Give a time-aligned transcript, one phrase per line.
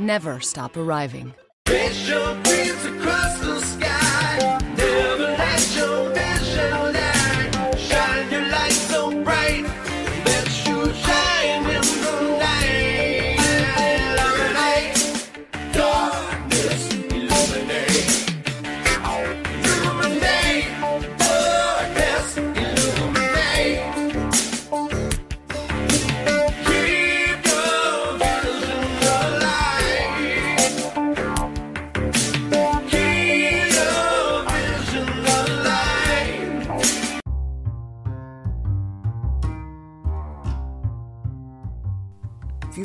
[0.00, 1.34] Never stop arriving.
[1.68, 4.58] Your dreams across the sky.
[4.74, 6.96] Never let your vision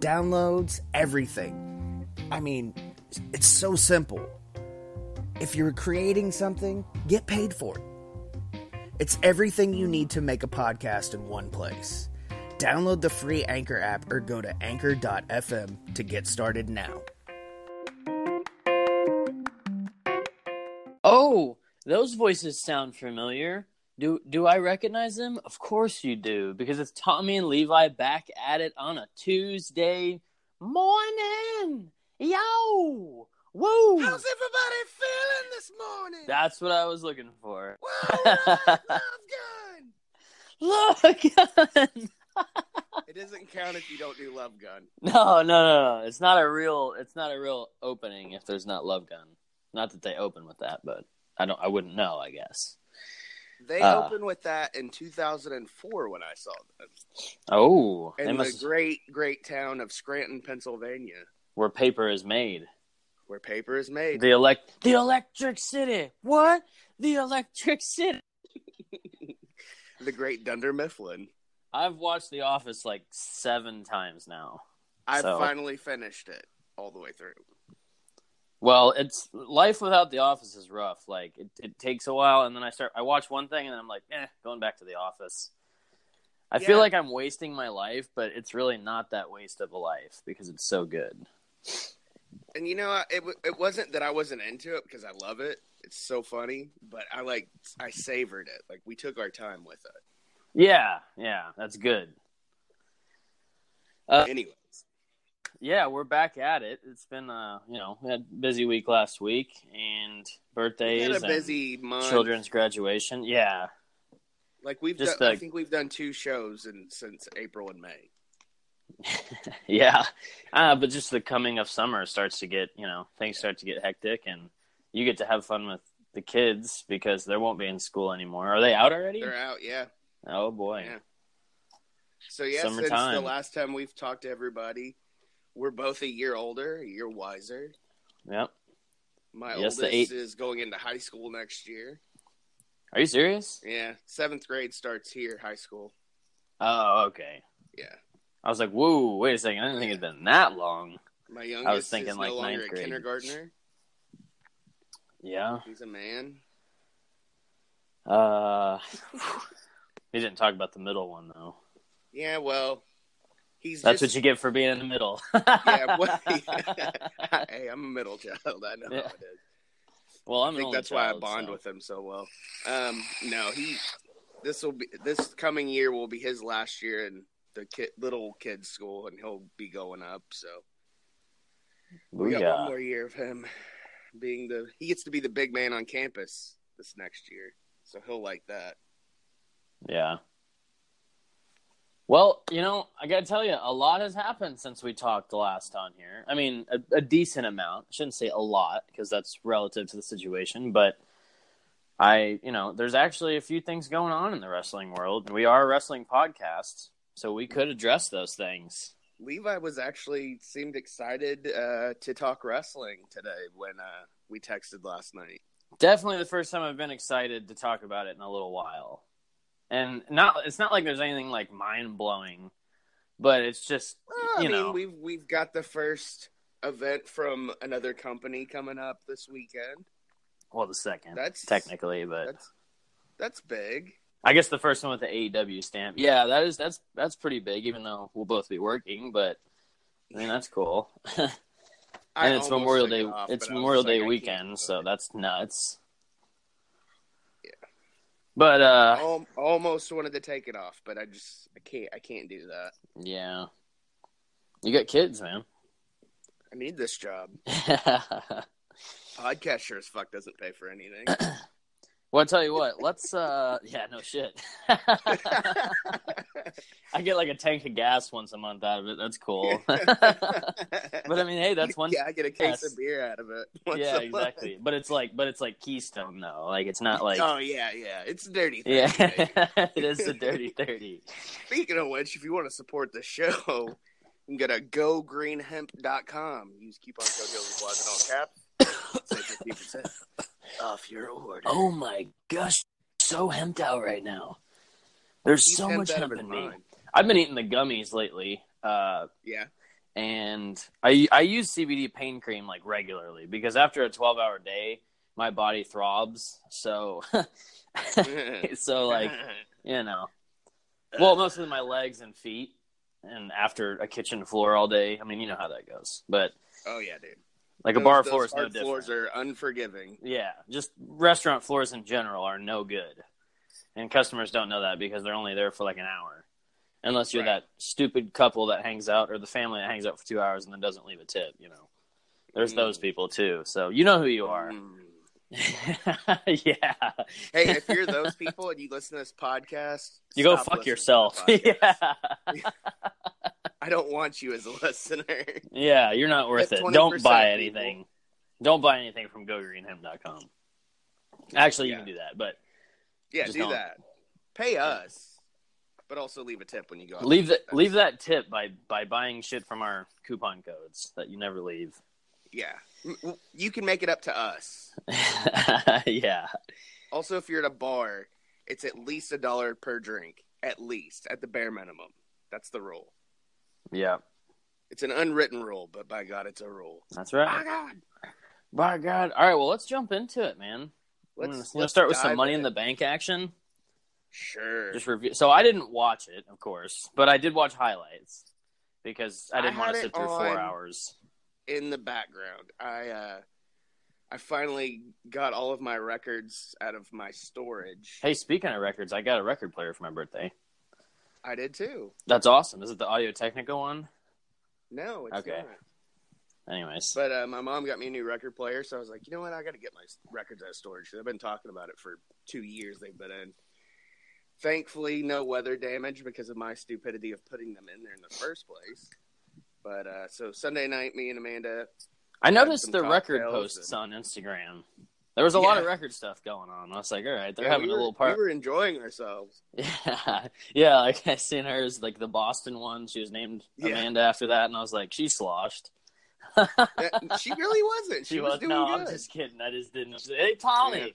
[0.00, 2.06] downloads, everything.
[2.30, 2.74] I mean,
[3.32, 4.24] it's so simple.
[5.40, 7.84] If you're creating something, get paid for it.
[8.98, 12.08] It's everything you need to make a podcast in one place.
[12.58, 17.02] Download the free Anchor app or go to anchor.fm to get started now.
[21.04, 23.66] Oh, those voices sound familiar.
[23.98, 25.38] Do do I recognize them?
[25.44, 30.20] Of course you do, because it's Tommy and Levi back at it on a Tuesday
[30.60, 31.90] morning.
[32.18, 33.98] Yo, woo!
[34.00, 36.20] How's everybody feeling this morning?
[36.26, 37.78] That's what I was looking for.
[37.80, 38.80] Whoa, love,
[40.60, 41.00] love
[41.56, 42.10] gun.
[43.08, 44.82] It doesn't count if you don't do Love Gun.
[45.00, 46.06] no, no, no, no.
[46.06, 46.92] It's not a real.
[46.98, 49.26] It's not a real opening if there's not Love Gun.
[49.72, 51.04] Not that they open with that, but
[51.38, 51.58] I don't.
[51.62, 52.18] I wouldn't know.
[52.18, 52.76] I guess.
[53.64, 54.04] They Uh.
[54.04, 56.88] opened with that in 2004 when I saw them
[57.50, 61.24] Oh, in must the great, great town of Scranton, Pennsylvania,
[61.54, 62.66] where paper is made.
[63.26, 64.20] where paper is made.
[64.20, 66.12] The elect the Electric City.
[66.22, 66.62] What?
[67.00, 68.20] The Electric City.
[70.00, 71.28] the great Dunder Mifflin.
[71.72, 74.60] I've watched The Office like seven times now.
[75.06, 76.46] I So- finally finished it
[76.76, 77.34] all the way through.
[78.60, 81.08] Well, it's life without The Office is rough.
[81.08, 82.92] Like it, it takes a while, and then I start.
[82.96, 85.50] I watch one thing, and then I'm like, eh, going back to The Office.
[86.50, 89.78] I feel like I'm wasting my life, but it's really not that waste of a
[89.78, 91.26] life because it's so good.
[92.54, 95.58] And you know, it it wasn't that I wasn't into it because I love it.
[95.84, 98.62] It's so funny, but I like I savored it.
[98.70, 100.02] Like we took our time with it.
[100.54, 102.14] Yeah, yeah, that's good.
[104.08, 104.54] Uh, Anyways,
[105.60, 106.80] yeah, we're back at it.
[106.88, 111.02] It's been, uh, you know, we had a busy week last week and we birthdays
[111.02, 112.08] had a and busy month.
[112.08, 113.24] children's graduation.
[113.24, 113.66] Yeah,
[114.62, 118.10] Like we've Just done, I think we've done two shows in since April and May.
[119.66, 120.04] yeah,
[120.52, 123.66] uh, but just the coming of summer starts to get, you know, things start to
[123.66, 124.48] get hectic, and
[124.92, 125.80] you get to have fun with
[126.14, 128.54] the kids because they won't be in school anymore.
[128.54, 129.20] Are they out already?
[129.20, 129.86] They're out, yeah.
[130.26, 130.98] Oh boy, Yeah.
[132.28, 134.96] So yeah, since the last time we've talked to everybody,
[135.56, 137.72] we're both a year older, a year wiser.
[138.30, 138.50] yep.
[139.32, 142.00] My Yes, oldest is going into high school next year.
[142.92, 143.60] Are you serious?
[143.66, 145.92] Yeah, seventh grade starts here, high school.
[146.60, 147.42] Oh, okay.
[147.76, 147.94] Yeah,
[148.42, 149.58] I was like, whoa, wait a second.
[149.62, 150.98] I didn't think it'd been that long.
[151.28, 152.82] my youngest thinking, is like, no longer ninth a grade.
[152.84, 153.50] kindergartner.
[155.22, 155.58] Yeah.
[155.66, 156.36] He's a man.
[158.06, 158.78] Uh,
[160.12, 161.56] he didn't talk about the middle one though.
[162.12, 162.82] Yeah, well,
[163.68, 165.20] he's That's just, what you get for being in the middle.
[165.34, 165.96] yeah.
[165.98, 166.20] Well,
[167.48, 168.38] hey, I'm a middle child.
[168.46, 169.02] I know Yeah.
[169.02, 169.40] how it is.
[170.26, 172.28] well, I'm I think that's why I bond so- with him so well.
[172.66, 173.76] Um, no, he.
[174.44, 177.24] This will be this coming year will be his last year in
[177.54, 180.22] the kid, little kids school, and he'll be going up.
[180.30, 180.48] So
[182.12, 183.46] we got one more year of him
[184.20, 184.66] being the.
[184.78, 187.54] He gets to be the big man on campus this next year,
[187.84, 188.76] so he'll like that.
[189.88, 190.16] Yeah.
[192.08, 195.32] Well, you know, I got to tell you, a lot has happened since we talked
[195.32, 196.24] last on here.
[196.28, 197.86] I mean, a, a decent amount.
[197.90, 200.98] I shouldn't say a lot because that's relative to the situation, but
[201.98, 205.26] I, you know, there's actually a few things going on in the wrestling world.
[205.26, 208.92] And we are a wrestling podcast, so we could address those things.
[209.18, 215.14] Levi was actually seemed excited uh, to talk wrestling today when uh, we texted last
[215.14, 215.40] night.
[215.78, 219.02] Definitely the first time I've been excited to talk about it in a little while.
[219.70, 222.50] And not it's not like there's anything like mind-blowing,
[223.18, 226.28] but it's just Well, I you mean, know, we've we've got the first
[226.62, 229.84] event from another company coming up this weekend.
[230.52, 232.52] well the second That's technically, but That's
[233.18, 233.92] that's big.
[234.24, 235.98] I guess the first one with the AEW stamp.
[235.98, 237.66] Yeah, that is that's that's pretty big.
[237.66, 239.36] Even though we'll both be working, but
[240.14, 240.88] I mean that's cool.
[241.16, 241.30] and
[242.14, 243.00] I it's Memorial Day.
[243.00, 245.78] it off, it's I Memorial like, Day weekend, so that's nuts.
[248.36, 251.98] But uh, Al- almost wanted to take it off, but I just I can't I
[251.98, 252.72] can't do that.
[252.96, 253.46] yeah,
[254.62, 255.44] you got kids, man.
[256.52, 257.30] I need this job.
[259.16, 261.06] Podcast sure as fuck doesn't pay for anything.
[262.12, 262.80] well, I tell you what.
[262.82, 263.12] Let's.
[263.12, 264.40] uh Yeah, no shit.
[266.94, 268.96] I get like a tank of gas once a month out of it.
[268.98, 269.60] That's cool.
[269.66, 269.88] but
[271.18, 271.90] I mean, hey, that's one.
[271.92, 272.72] yeah, I get a case Yes.
[272.72, 273.46] of beer out of it.
[273.66, 274.14] once yeah, a month.
[274.28, 274.58] exactly.
[274.60, 276.46] But it's like, but it's like Keystone though.
[276.46, 277.20] Like it's not like.
[277.20, 278.62] oh yeah, yeah, it's dirty.
[278.64, 279.70] Yeah, 30, baby.
[279.76, 281.00] it is a dirty thirty.
[281.46, 283.76] Speaking of which, if you want to support the show, you
[284.26, 286.52] can go to gogreenhemp.com.
[286.60, 288.40] Use coupon code Heels in all caps.
[289.06, 289.88] Save fifty percent
[290.62, 291.42] off your order.
[291.46, 292.64] Oh my gosh,
[293.00, 294.38] so hemped out right now.
[295.24, 296.50] There's He's so much hemp in me.
[296.94, 299.44] I've been eating the gummies lately, uh, Yeah.
[299.94, 304.80] and I I use CBD pain cream like regularly because after a 12 hour day,
[305.16, 306.40] my body throbs.
[306.50, 307.02] So,
[308.54, 309.10] so like
[309.64, 310.06] you know,
[310.98, 312.50] well, mostly my legs and feet,
[313.02, 314.98] and after a kitchen floor all day.
[315.00, 316.02] I mean, you know how that goes.
[316.08, 316.32] But
[316.66, 317.16] oh yeah, dude.
[317.66, 318.64] Like a bar floor is no different.
[318.66, 319.98] Floors are unforgiving.
[320.02, 323.02] Yeah, just restaurant floors in general are no good.
[323.74, 326.24] And customers don't know that because they're only there for like an hour.
[326.82, 327.40] Unless you're Right.
[327.40, 330.44] that stupid couple that hangs out or the family that hangs out for two hours
[330.44, 331.68] and then doesn't leave a tip, you know.
[332.32, 332.56] There's Mm.
[332.56, 333.42] those people too.
[333.44, 334.52] So you know who you are.
[334.52, 334.78] Mm.
[336.26, 336.72] yeah.
[337.32, 341.22] Hey, if you're those people and you listen to this podcast, You go fuck yourself.
[341.28, 341.74] yeah.
[343.60, 345.04] I don't want you as a listener.
[345.50, 346.60] Yeah, you're not worth it.
[346.72, 347.60] Don't 20% buy people.
[347.60, 347.84] anything.
[348.42, 350.20] Don't buy anything from gogreenhemp.com.
[351.34, 351.78] Actually, you Yeah.
[351.78, 352.36] can do that, but
[353.12, 353.50] Yeah, do don't.
[353.50, 353.78] that.
[354.34, 355.18] Pay us,
[355.88, 356.96] but also leave a tip when you go.
[356.98, 357.04] out.
[357.06, 361.18] leave that leave that tip by by buying shit from our coupon codes that you
[361.18, 361.74] never leave.
[362.32, 362.52] Yeah,
[363.32, 364.72] you can make it up to us.
[365.86, 366.26] yeah.
[366.92, 368.06] Also, if you're at a bar,
[368.46, 371.88] it's at least a dollar per drink, at least at the bare minimum.
[372.30, 372.92] That's the rule.
[373.72, 373.98] Yeah.
[374.70, 376.80] It's an unwritten rule, but by God, it's a rule.
[376.90, 377.26] That's right.
[377.26, 377.44] By.
[377.44, 377.76] God,
[378.52, 379.12] By God.
[379.12, 380.60] All right, well, let's jump into it, man.
[380.60, 380.70] Mm,
[381.16, 383.32] let's, Let's, let's start with some money in the bank action.
[384.10, 384.72] Sure.
[384.72, 385.14] Just review.
[385.14, 388.24] So I didn't watch it, of course, but I did watch highlights
[388.82, 390.94] because I I didn't want to sit through four hours.
[391.48, 392.50] In the background.
[392.60, 393.16] I uh
[394.10, 397.98] I finally got all of my records out of my storage.
[398.02, 400.32] Hey, speaking of records, I got a record player for my birthday.
[401.24, 401.90] I did too.
[402.06, 402.62] That's awesome.
[402.62, 403.88] Is it the Audio Technica one?
[404.70, 405.38] No, it's Okay.
[405.38, 406.54] not.
[406.54, 406.92] Anyways.
[406.94, 409.12] But uh, my mom got me a new record player, so I was like, you
[409.12, 409.32] know what?
[409.32, 410.92] I got to get my records out of storage.
[410.96, 411.98] I've been talking about it for
[412.28, 412.78] two years.
[412.78, 413.32] They've been in.
[414.40, 418.14] Thankfully, no weather damage because of my stupidity of putting them in there in the
[418.16, 418.88] first place.
[419.66, 421.66] But uh, so Sunday night, me and Amanda.
[422.22, 424.62] I noticed the record posts and- on Instagram.
[425.16, 426.70] There was a lot of record stuff going on.
[426.74, 428.18] I was like, all right, they're yeah, having we a little part.
[428.18, 429.40] We were enjoying ourselves.
[429.56, 430.80] Yeah, yeah.
[430.80, 432.86] Like I seen hers, like the Boston one.
[432.86, 433.68] She was named Yeah.
[433.68, 435.70] Amanda after that, and I was like, she's sloshed.
[437.18, 438.06] She really wasn't.
[438.06, 438.66] She, She was, was doing no.
[438.66, 438.80] good.
[438.80, 439.40] I'm just kidding.
[439.40, 440.00] I just didn't.
[440.06, 440.94] Hey, Tommy,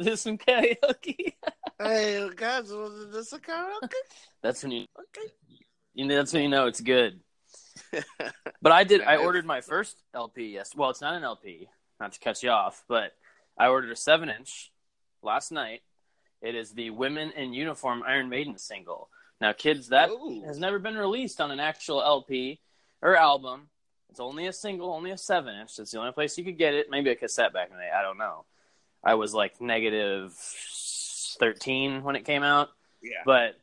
[0.00, 1.34] do some karaoke.
[1.78, 3.90] Hey, guys, was this a karaoke?
[4.42, 4.86] that's when you.
[4.98, 5.32] Okay.
[5.92, 7.20] You know, that's when you know it's good.
[8.62, 9.02] But I did.
[9.02, 10.46] I ordered my first LP.
[10.46, 10.74] Yes.
[10.74, 11.68] Well, it's not an LP.
[12.00, 13.12] Not to cut you off, but
[13.58, 14.72] I ordered a seven-inch
[15.22, 15.82] last night.
[16.42, 19.08] It is the Women in Uniform Iron Maiden single.
[19.40, 20.42] Now, kids, that Ooh.
[20.46, 22.60] has never been released on an actual LP
[23.02, 23.68] or album.
[24.10, 25.76] It's only a single, only a seven inch.
[25.76, 26.86] That's the only place you could get it.
[26.90, 27.90] Maybe a cassette back in the day.
[27.94, 28.44] I don't know.
[29.02, 30.32] I was like negative
[31.38, 32.70] 13 when it came out.
[33.02, 33.22] Yeah.
[33.26, 33.58] But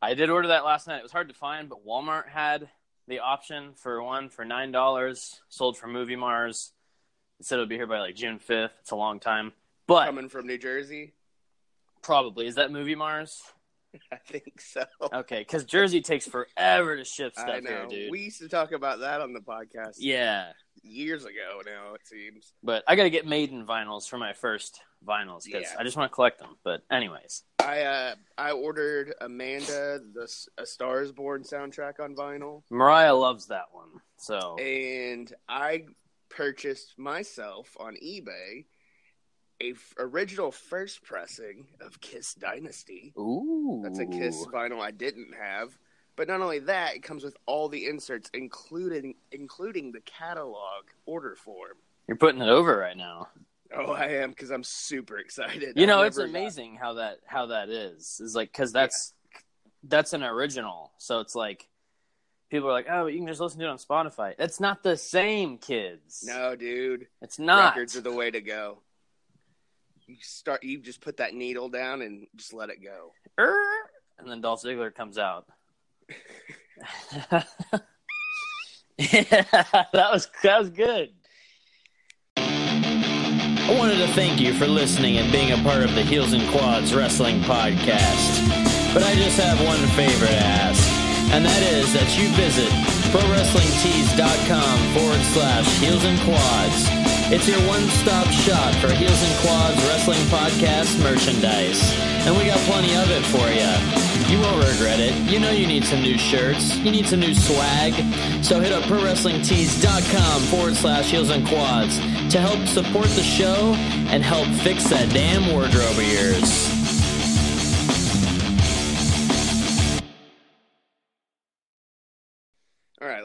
[0.00, 0.98] I did order that last night.
[0.98, 2.68] It was hard to find, but Walmart had
[3.10, 6.72] the option for one for nine dollars, sold from Movie Mars.
[7.40, 8.72] It said it would be here by like June fifth.
[8.80, 9.52] It's a long time,
[9.86, 11.12] but Coming from New Jersey,
[12.02, 13.42] probably is that Movie Mars?
[14.12, 14.84] I think so.
[15.12, 17.70] Okay, because Jersey takes forever to ship stuff I know.
[17.70, 18.10] here, dude.
[18.12, 20.52] We used to talk about that on the podcast Yeah,
[20.82, 21.60] years ago.
[21.66, 22.52] Now it seems.
[22.62, 25.76] but I got to get Maiden vinyls for my first vinyls because Yeah.
[25.78, 26.56] I just want to collect them.
[26.64, 30.28] But anyways, I uh, I ordered Amanda the
[30.58, 33.88] A Star Is Born soundtrack on vinyl, Mariah loves that one.
[34.18, 35.86] So and I
[36.28, 38.64] purchased myself on eBay
[39.62, 43.12] a f- original first pressing of Kiss Dynasty.
[43.18, 45.76] ooh, That's a Kiss vinyl I didn't have.
[46.16, 51.34] But not only that, it comes with all the inserts, including including the catalog order
[51.34, 51.76] form.
[52.08, 53.28] You're putting it over right now.
[53.76, 55.74] Oh, I am because I'm super excited.
[55.76, 58.20] You know, it's got- amazing how that how that is.
[58.20, 59.14] Is like because that's
[59.84, 61.68] that's an original, so it's like
[62.50, 64.34] people are like, oh, you can just listen to it on Spotify.
[64.38, 66.24] It's not the same, kids.
[66.26, 67.06] No, dude.
[67.22, 67.76] it's not.
[67.76, 68.78] Records are the way to go.
[70.06, 70.64] You start.
[70.64, 73.12] You just put that needle down and just let it go.
[74.18, 75.46] And then Dolph Ziggler comes out.
[77.30, 77.44] yeah,
[78.98, 81.10] that was that was good.
[83.70, 86.42] I wanted to thank you for listening and being a part of the Heels and
[86.50, 88.42] Quads Wrestling Podcast.
[88.92, 90.90] But I just have one favor to ask,
[91.32, 92.68] and that is that you visit
[93.14, 96.99] ProWrestlingTees.com forward slash Heels and Quads.
[97.32, 101.80] It's your one-stop shop for Heels and Quads Wrestling Podcast merchandise.
[102.26, 104.34] And we got plenty of it for you.
[104.34, 105.14] You won't regret it.
[105.30, 106.76] You know you need some new shirts.
[106.78, 107.94] You need some new swag.
[108.44, 111.98] So hit up ProWrestlingTees.com forward slash Heels and Quads
[112.32, 113.74] to help support the show
[114.10, 116.79] and help fix that damn wardrobe of yours.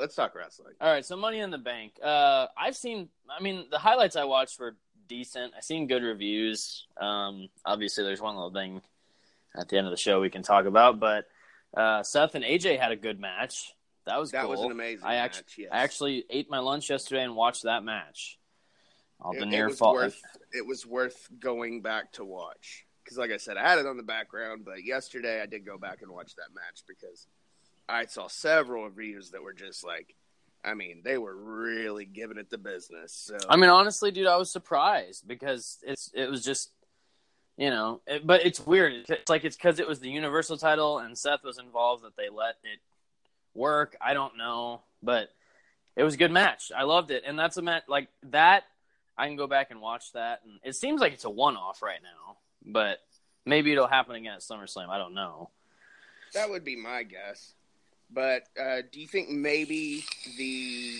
[0.05, 0.73] Let's talk wrestling.
[0.79, 1.93] All right, so Money in the Bank.
[2.03, 3.09] Uh, I've seen.
[3.27, 4.75] I mean, the highlights I watched were
[5.07, 5.53] decent.
[5.57, 6.85] I've seen good reviews.
[7.01, 8.81] Um, obviously, there's one little thing
[9.57, 11.25] at the end of the show we can talk about, but
[11.75, 13.73] uh, Seth and AJ had a good match.
[14.05, 14.51] That was That cool.
[14.51, 15.71] was an amazing I match, actually, yes.
[15.73, 18.37] I actually ate my lunch yesterday and watched that match.
[19.19, 19.95] All It, the it near was fault.
[19.95, 20.21] worth.
[20.51, 23.97] It was worth going back to watch because, like I said, I had it on
[23.97, 27.25] the background, but yesterday I did go back and watch that match because
[27.87, 30.15] I saw several reviews that were just like,
[30.63, 33.13] I mean, they were really giving it the business.
[33.13, 36.71] So I mean, honestly, dude, I was surprised because it's it was just,
[37.57, 39.05] you know, it, but it's weird.
[39.07, 42.29] It's like it's because it was the Universal title and Seth was involved that they
[42.29, 42.79] let it
[43.53, 43.95] work.
[44.01, 45.29] I don't know, but
[45.95, 46.71] it was a good match.
[46.75, 48.63] I loved it, and that's a match like that.
[49.17, 52.01] I can go back and watch that, and it seems like it's a one-off right
[52.03, 52.99] now, but
[53.45, 54.89] maybe it'll happen again at SummerSlam.
[54.89, 55.51] I don't know.
[56.33, 57.53] That would be my guess.
[58.11, 60.03] But uh, do you think maybe
[60.37, 60.99] the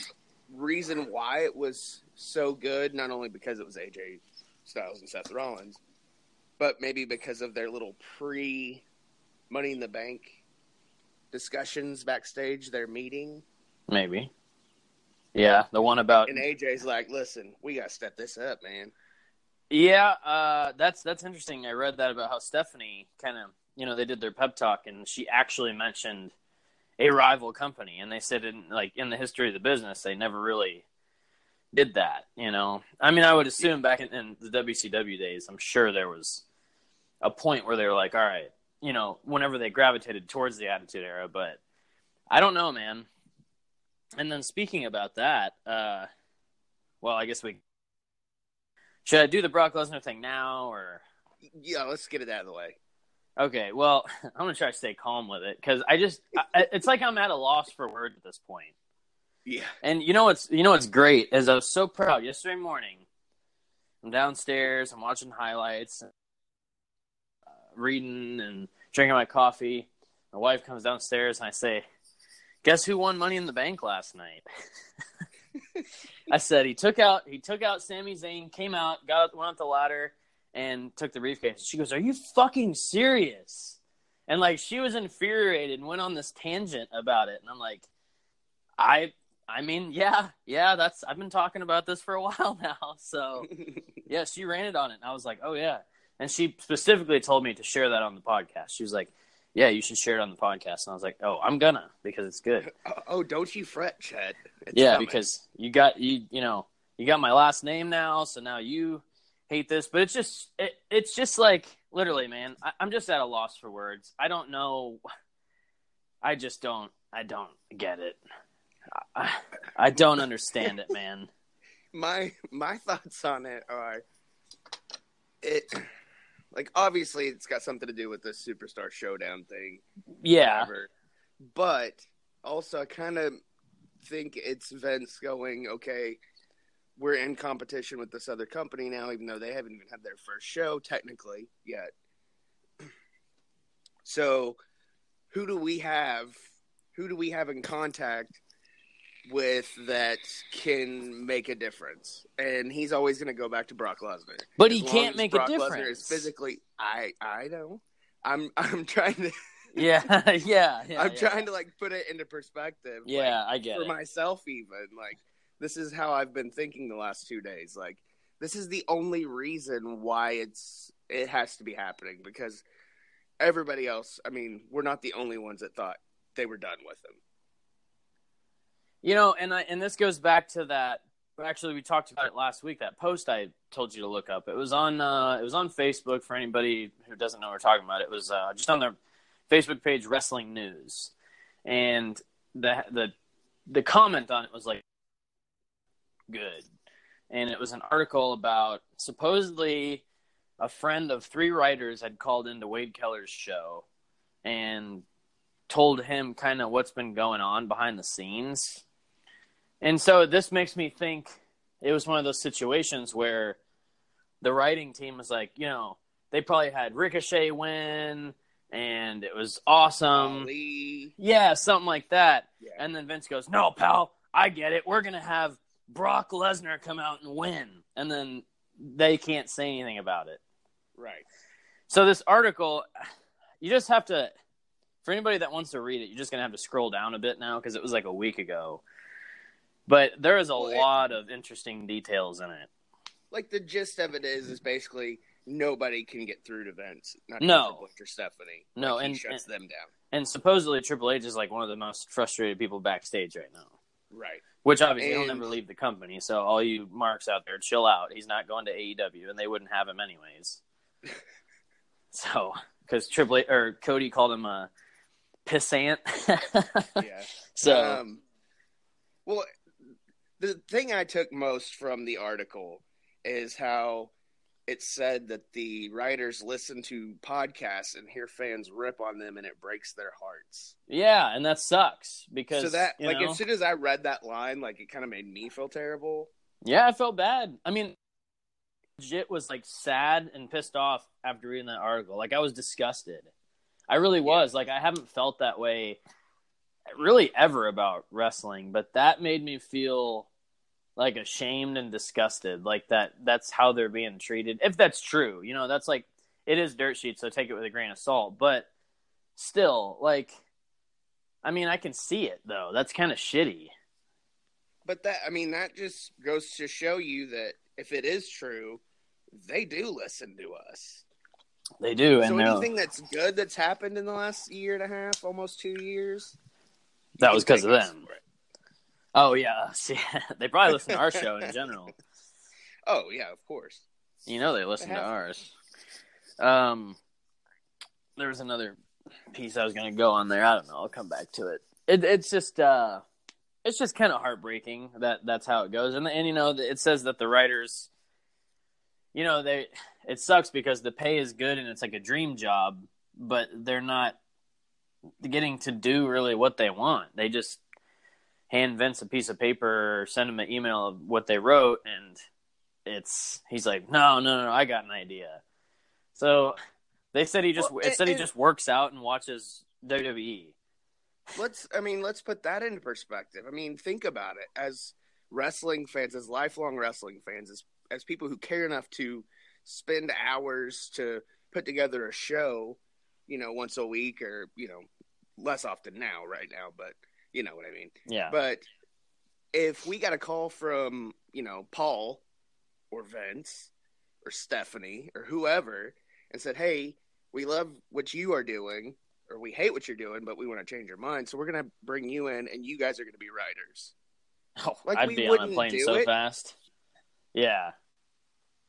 [0.54, 4.20] reason why it was so good, not only because it was AJ
[4.64, 5.78] Styles and Seth Rollins,
[6.58, 8.82] but maybe because of their little pre
[9.50, 10.22] Money in the Bank
[11.32, 13.44] discussions backstage, their meeting?
[13.90, 14.32] Maybe.
[15.34, 18.92] Yeah, the one about And AJ's like, listen, we got to step this up, man.
[19.70, 21.66] Yeah, uh, that's that's interesting.
[21.66, 24.84] I read that about how Stephanie kind of, you know, they did their pep talk,
[24.88, 26.32] and she actually mentioned
[27.00, 30.16] a rival company, and they said in like in the history of the business, they
[30.16, 30.86] never really
[31.74, 32.26] did that.
[32.36, 35.92] You know, I mean, I would assume back in, in the WCW days, I'm sure
[35.92, 36.44] there was
[37.22, 40.70] a point where they were like, all right, you know, whenever they gravitated towards the
[40.70, 41.60] Attitude Era, but
[42.30, 43.06] I don't know, man.
[44.18, 46.06] And then speaking about that, uh,
[47.02, 47.58] well, I guess we
[49.04, 51.02] should I do the Brock Lesnar thing now or
[51.62, 52.78] Yeah, let's get it out of the way.
[53.40, 53.72] Okay?
[53.72, 57.02] Well, I'm gonna try to stay calm with it because I just I, it's like
[57.02, 58.74] I'm at a loss for words at this point.
[59.46, 59.62] Yeah.
[59.84, 62.98] And you know what's you know what's great is I was so proud yesterday morning.
[64.04, 64.92] I'm downstairs.
[64.92, 66.08] I'm watching highlights, uh,
[67.76, 69.88] reading and drinking my coffee.
[70.34, 71.84] My wife comes downstairs and I say,
[72.64, 74.44] "Guess who won Money in the Bank last night?"
[76.32, 79.58] I said he took out he took out Sami Zayn, came out, got went up
[79.58, 80.14] the ladder,
[80.56, 81.64] and took the briefcase.
[81.64, 83.80] She goes, "Are you fucking serious?"
[84.28, 87.84] And like she was infuriated and went on this tangent about it, and I'm like,
[88.78, 89.14] I
[89.48, 92.96] I mean, yeah, yeah, that's I've been talking about this for a while now.
[92.98, 93.46] So
[94.08, 95.80] yeah, she ran it on it, and I was like, oh yeah.
[96.18, 98.70] And she specifically told me to share that on the podcast.
[98.70, 99.10] She was like,
[99.54, 100.88] yeah, you should share it on the podcast.
[100.88, 102.72] And I was like, oh, I'm gonna because it's good.
[102.86, 104.36] Oh, oh, don't you fret, Chad.
[104.62, 105.08] It's yeah, coming.
[105.08, 109.02] because you got you you know you got my last name now, so now you
[109.50, 109.88] hate this.
[109.88, 112.56] But it's just it, it's just like literally, man.
[112.64, 114.14] I, I'm just at a loss for words.
[114.20, 115.00] I don't know.
[116.22, 116.92] I just don't.
[117.14, 118.16] I don't get it.
[119.16, 119.30] I,
[119.76, 121.30] I don't understand it, man.
[121.94, 124.02] my my thoughts on it are
[125.42, 125.64] it
[126.54, 129.80] like obviously it's got something to do with the superstar showdown thing
[130.22, 130.90] Yeah, whatever.
[131.54, 131.94] but
[132.44, 133.32] also i kind of
[134.08, 136.18] think it's vince going okay
[136.98, 140.16] we're in competition with this other company now even though they haven't even had their
[140.18, 141.90] first show technically yet
[144.04, 144.56] so
[145.34, 146.28] who do we have
[146.96, 148.40] who do we have in contact
[149.32, 150.20] with that
[150.52, 152.26] can make a difference.
[152.38, 154.40] And he's always going to go back to Brock Lesnar.
[154.58, 156.00] But he As long can't make a Brock Lesnar difference.
[156.02, 157.82] is physically, I I know.
[158.24, 159.32] I'm I'm trying to
[159.76, 161.02] yeah, yeah, yeah.
[161.02, 161.30] I'm yeah.
[161.30, 163.02] trying to like put it into perspective.
[163.06, 163.88] like, Yeah, I get for it.
[163.88, 165.20] myself even like
[165.60, 167.76] this is how I've been thinking the last two days.
[167.76, 167.98] Like
[168.40, 172.64] this is the only reason why it's it has to be happening because
[173.40, 174.20] everybody else.
[174.26, 175.98] I mean, we're not the only ones that thought
[176.36, 177.16] they were done with him.
[179.02, 181.02] You know, and I and this goes back to that.
[181.44, 182.80] Actually, we talked about it last week.
[182.80, 184.48] That post I told you to look up.
[184.48, 185.02] It was on.
[185.02, 188.02] Uh, it was on Facebook for anybody who doesn't know what we're talking about.
[188.02, 188.96] It was uh, just on their
[189.52, 191.12] Facebook page, Wrestling News,
[191.66, 192.20] and
[192.56, 193.14] the the
[193.68, 194.82] the comment on it was like,
[196.32, 196.64] "Good,"
[197.30, 200.04] and it was an article about supposedly
[200.60, 203.86] a friend of three writers had called into Wade Keller's show
[204.44, 205.04] and
[205.68, 208.86] told him kind of what's been going on behind the scenes.
[209.82, 211.30] And so this makes me think
[211.82, 213.58] it was one of those situations where
[214.42, 215.98] the writing team was like, you know,
[216.32, 218.34] they probably had Ricochet win
[218.72, 220.42] and it was awesome.
[220.42, 222.48] Ali, Yeah, something like that.
[222.60, 222.72] Yeah.
[222.80, 224.86] And then Vince goes, "No, pal, I get it.
[224.86, 228.44] We're gonna have Brock Lesnar come out and win." And then
[228.80, 230.40] they can't say anything about it.
[230.98, 231.26] right?
[231.88, 232.84] So this article,
[233.60, 234.32] you just have to.
[235.04, 237.20] For anybody that wants to read it, you're just gonna have to scroll down a
[237.20, 238.82] bit now because it was like a week ago.
[239.88, 242.70] But there is a Well, it- lot of interesting details in it.
[243.32, 247.16] like the gist of it is is basically nobody can get through to Vince.
[247.28, 247.78] Not No.
[248.00, 248.66] Or Stephanie.
[248.76, 249.88] No, Like, he and- shuts them down.
[250.12, 253.75] And supposedly Triple H is like one of the most frustrated people backstage right now.
[254.16, 254.42] Right.
[254.64, 256.20] Which obviously he'll never leave the company.
[256.20, 258.14] So all you marks out there, chill out.
[258.14, 260.62] He's not going to AEW, and they wouldn't have him anyways.
[262.12, 264.70] so because Triple H or Cody called him a
[265.46, 265.98] pissant.
[266.96, 267.22] Yeah.
[267.54, 268.20] so Um,
[269.26, 269.44] well,
[270.40, 272.82] the thing I took most from the article
[273.24, 274.12] is how
[274.68, 279.46] it said that the writers listen to podcasts and hear fans rip on them, and
[279.46, 280.76] it breaks their hearts.
[280.88, 284.26] yeah, and that sucks because so that, like, know, as soon as I read that
[284.26, 286.30] line, like, it kind of made me feel terrible.
[286.64, 287.58] yeah, I felt bad.
[287.64, 287.96] I mean,
[289.00, 292.18] legit was like sad and pissed off after reading that article.
[292.18, 293.22] Like I was disgusted.
[293.88, 294.54] I really was.
[294.54, 296.00] Like I haven't felt that way
[296.98, 300.28] really ever about wrestling, but that made me feel
[300.96, 302.64] like ashamed and disgusted.
[302.64, 304.60] Like that that's how they're being treated.
[304.64, 305.42] If that's true.
[305.42, 306.06] You know, that's like
[306.46, 308.68] it is dirt sheet, so take it with a grain of salt, but
[309.36, 310.32] still like
[311.44, 312.72] I mean, I can see it though.
[312.74, 313.70] That's kind of shitty.
[314.86, 318.80] But that, I mean, that just goes to show you that if it is true,
[319.48, 321.04] they do listen to us.
[321.82, 324.88] They do, and so anything that's good that's happened in the last year and a
[324.88, 326.38] half, almost two years,
[327.18, 328.06] that was because of them.
[328.12, 328.22] it.
[329.16, 329.98] Oh yeah, see,
[330.40, 331.90] they probably listen to our show in general.
[332.88, 333.80] Oh yeah, of course.
[334.28, 335.08] You know they listen They to to.
[335.08, 335.52] ours.
[336.38, 336.96] Um,
[338.16, 338.78] there was another
[339.34, 340.46] piece I was going to go on there.
[340.46, 340.76] I don't know.
[340.76, 341.62] I'll come back to it.
[341.88, 343.00] it it's just, uh,
[343.64, 345.96] it's just kind of heartbreaking that that's how it goes.
[345.96, 347.90] And and you know it says that the writers,
[349.16, 349.66] you know they,
[350.08, 352.80] it sucks because the pay is good and it's like a dream job,
[353.18, 354.14] but they're not
[355.28, 357.16] getting to do really what they want.
[357.16, 357.58] They just
[358.48, 361.80] hand Vince a piece of paper or send him an email of what they wrote
[361.86, 362.18] and
[362.86, 365.42] it's he's like no no no i got an idea
[366.14, 366.56] so
[367.14, 370.48] they said he just Well, it said he and- just works out and watches wwe
[371.40, 373.46] Let's, I mean, let's put that into perspective.
[373.48, 374.48] I mean, think about it.
[374.56, 374.94] As
[375.32, 379.24] wrestling fans, as lifelong wrestling fans, as as people who care enough to
[379.64, 382.78] spend hours to put together a show,
[383.28, 384.82] you know, once a week or you know,
[385.38, 386.94] less often now, right now, but
[387.36, 387.92] you know what I mean.
[388.08, 388.60] yeah But
[389.52, 392.22] if we got a call from, you know, Paul
[392.92, 393.70] or Vince
[394.26, 395.94] or Stephanie or whoever
[396.32, 396.96] and said, hey,
[397.34, 398.96] we love what you are doing.
[399.30, 401.28] or we hate what you're doing, but we want to change your mind.
[401.28, 403.94] So we're gonna bring you in, and you guys are gonna be writers.
[404.66, 406.06] Oh, Like, I'd we be on a wouldn't plane so it.
[406.06, 406.54] fast.
[407.34, 407.72] Yeah,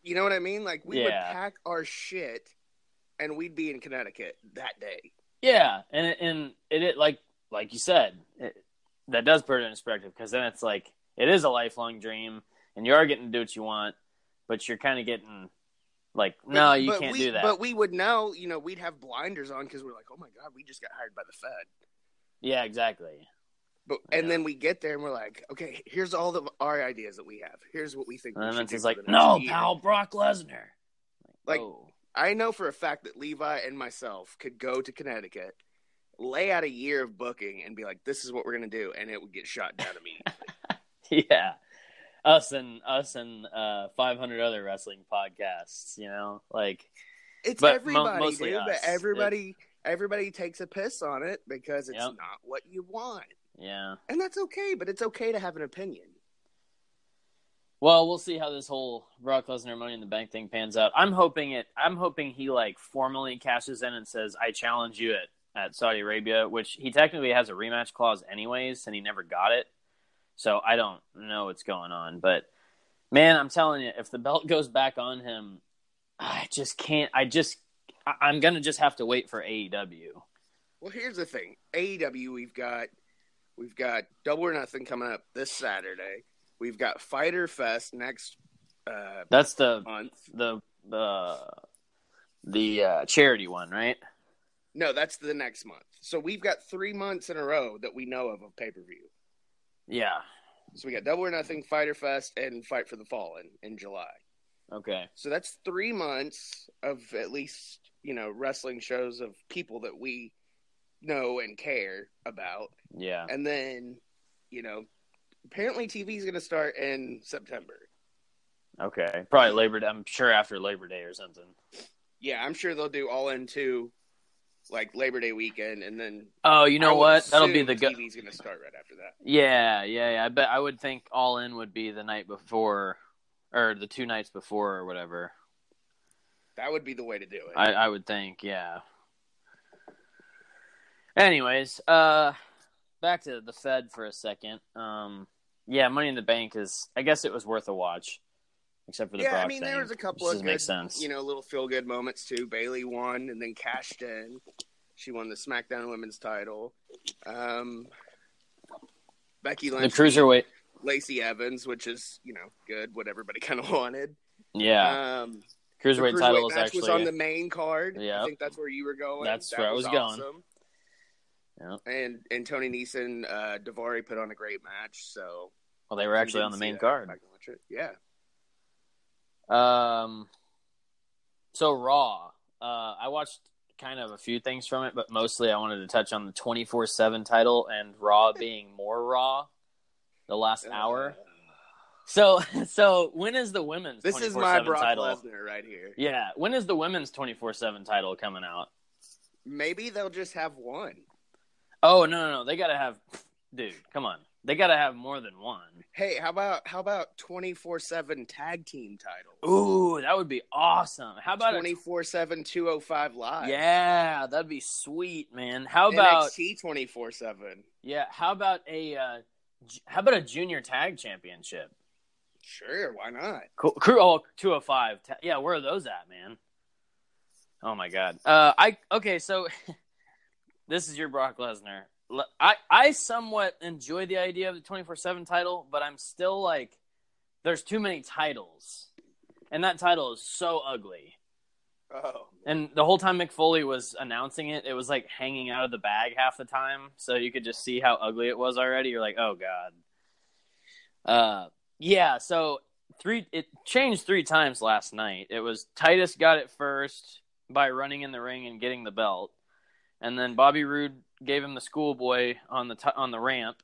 [0.03, 0.65] You know what I mean?
[0.65, 2.49] Like we would pack our shit,
[3.21, 5.13] and we'd be in Connecticut that day.
[5.43, 7.19] yeah, and it, and it, it like
[7.51, 8.57] like you said, it,
[9.09, 12.43] that does put it in perspective because then it's like it is a lifelong dream,
[12.77, 13.95] and you are getting to do what you want,
[14.49, 15.49] but you're kind of getting
[16.15, 17.43] like, no, you But can't we, do that.
[17.43, 20.29] But we would know, you know, we'd have blinders on because we're like, oh my
[20.41, 21.67] god, we just got hired by the Fed.
[22.41, 23.29] yeah, exactly.
[23.87, 27.17] But and then we get there and we're like, okay, here's all the our ideas
[27.17, 27.61] that we have.
[27.73, 28.37] Here's what we think.
[28.37, 30.65] And then it's do just for like, no, year." pal, Brock Lesnar.
[31.47, 31.89] Like- oh.
[32.19, 35.55] I know for a fact that Levi and myself could go to Connecticut,
[36.19, 38.93] lay out a year of booking, and be like, this is what we're gonna do,
[38.99, 41.27] and it would get shot down immediately.
[41.31, 41.53] yeah
[42.25, 46.85] us and us and uh 500 other wrestling podcasts you know like
[47.45, 48.59] It's mo- everybody, mostly dude.
[48.59, 48.67] us.
[48.83, 52.15] But everybody, everybody takes a piss on it because it's Yep.
[52.17, 53.23] not what you want,
[53.61, 54.75] yeah and that's okay.
[54.77, 56.07] But it's okay to have an opinion.
[57.81, 60.91] well we'll see how this whole Brock Lesnar money in the bank thing pans out
[60.97, 65.13] i'm hoping it i'm hoping he like formally cashes in and says i challenge you
[65.13, 69.23] at at Saudi Arabia which he technically has a rematch clause anyways and he never
[69.23, 69.67] got it
[70.37, 72.45] so i don't know what's going on but
[73.11, 75.63] man i'm telling you if the belt goes back on him
[76.21, 77.57] i just can't i just
[78.07, 79.97] I- i'm gonna just have to wait for aew
[80.83, 82.89] Well, here's the thing: AEW, we've got
[83.57, 86.25] we've got Double or Nothing coming up this Saturday.
[86.61, 88.37] We've got Fighter Fest next
[88.87, 90.13] uh, That's the month.
[90.35, 91.39] the the
[92.45, 93.97] the uh, charity one, right?
[94.77, 95.87] No, that's the next month.
[96.03, 98.83] So we've got three months in a row that we know of of pay per
[98.83, 99.09] view.
[99.89, 100.19] Yeah.
[100.75, 104.11] So we got Double or Nothing, Fighter Fest, and Fight for the Fallen in July.
[104.71, 105.09] Okay.
[105.15, 110.33] So that's three months of at least you know wrestling shows of people that we
[111.01, 113.27] know and care about, Yeah.
[113.31, 113.97] and then
[114.51, 114.85] you know
[115.47, 117.89] apparently TV is going to start in September.
[118.79, 119.25] Okay.
[119.31, 119.87] Probably Labor Day.
[119.87, 121.55] I'm sure after Labor Day or something.
[122.21, 123.91] Yeah, I'm sure they'll do all into
[124.71, 127.25] like Labor Day weekend, and then Oh, you know what?
[127.27, 129.15] That'll be the go- TV's going to start right after that.
[129.25, 130.25] Yeah, yeah, yeah.
[130.25, 132.97] I bet I would think All In would be the night before,
[133.53, 135.33] or the two nights before, or whatever.
[136.57, 137.53] That would be the way to do it.
[137.55, 138.79] I, I would think, yeah.
[141.17, 142.33] Anyways, uh,
[143.01, 144.61] back to the Fed for a second.
[144.75, 145.27] Um,
[145.67, 146.89] yeah, Money in the Bank is.
[146.97, 148.21] I guess it was worth a watch,
[148.89, 150.61] except for the yeah, Brock I mean thing, there was a couple of good,
[150.99, 152.47] you know, little feel good moments too.
[152.47, 154.39] Bayley won and then cashed in.
[154.95, 156.73] She won the SmackDown Women's title.
[157.27, 157.87] Um,
[159.43, 160.45] Becky Lynch, the cruiserweight.
[160.83, 164.15] Lacey Evans, which is you know good, what everybody kind of wanted.
[164.55, 165.43] Yeah, Um,
[165.85, 166.81] cruiserweight, the title is match actually.
[166.81, 167.97] was on the main card.
[168.01, 169.25] Yeah, I think that's where you were going.
[169.25, 169.97] That's That where I was going.
[169.97, 170.43] awesome.
[171.61, 171.81] Yep.
[171.87, 175.05] And and Tony Neeson, uh, Daivari put on a great match.
[175.13, 175.53] So
[175.91, 177.09] well, they were actually on the main card.
[177.09, 177.61] go back watch it.
[177.71, 177.91] Yeah.
[179.49, 180.29] Um,
[181.53, 182.31] so Raw.
[182.61, 183.41] Uh, I watched
[183.79, 186.33] kind of a few things from it, but mostly I wanted to touch on the
[186.33, 189.47] twenty four seven title and Raw being more Raw.
[190.29, 191.17] The last hour.
[192.07, 194.03] So, so when is the women's?
[194.03, 195.05] This is my 24/7 Brock title?
[195.05, 195.93] Lesnar right here.
[195.97, 198.69] Yeah, when is the women's twenty four seven title coming out?
[199.45, 200.97] Maybe they'll just have one.
[201.83, 202.45] Oh no, no, no!
[202.45, 202.97] They gotta have,
[203.55, 203.75] dude.
[203.93, 205.61] Come on, they gotta have more than one.
[205.93, 209.37] Hey, how about how about twenty four seven tag team titles?
[209.47, 211.17] Ooh, that would be awesome.
[211.21, 213.49] How about a- 24 7 205 live?
[213.49, 215.67] Yeah, that'd be sweet, man.
[215.67, 217.65] How about NXT 24 7.
[217.83, 218.07] yeah?
[218.11, 219.19] How about a uh,
[219.87, 221.71] how about a junior tag championship?
[222.43, 223.43] Sure, why not?
[223.57, 223.73] Cool.
[223.73, 225.03] Crew oh, 205.
[225.03, 226.37] Ta- Yeah, where are those at, man?
[227.63, 228.19] Oh my god.
[228.25, 229.19] Uh, I okay.
[229.19, 229.49] So
[230.69, 231.83] this is your Brock Lesnar.
[232.39, 236.77] I I somewhat enjoy the idea of the 24 seven title, but I'm still like,
[237.43, 238.89] there's too many titles,
[239.51, 241.15] and that title is so ugly.
[241.93, 245.65] Oh, And the whole time Mick Foley was announcing it, it was like hanging out
[245.65, 248.59] of the bag half the time, so you could just see how ugly it was
[248.59, 248.91] already.
[248.91, 249.73] You're like, oh god.
[251.05, 252.19] Uh, yeah.
[252.19, 252.59] So
[253.01, 255.29] three, it changed three times last night.
[255.31, 259.33] It was Titus got it first by running in the ring and getting the belt,
[260.01, 263.59] and then Bobby Roode gave him the schoolboy on the t- on the ramp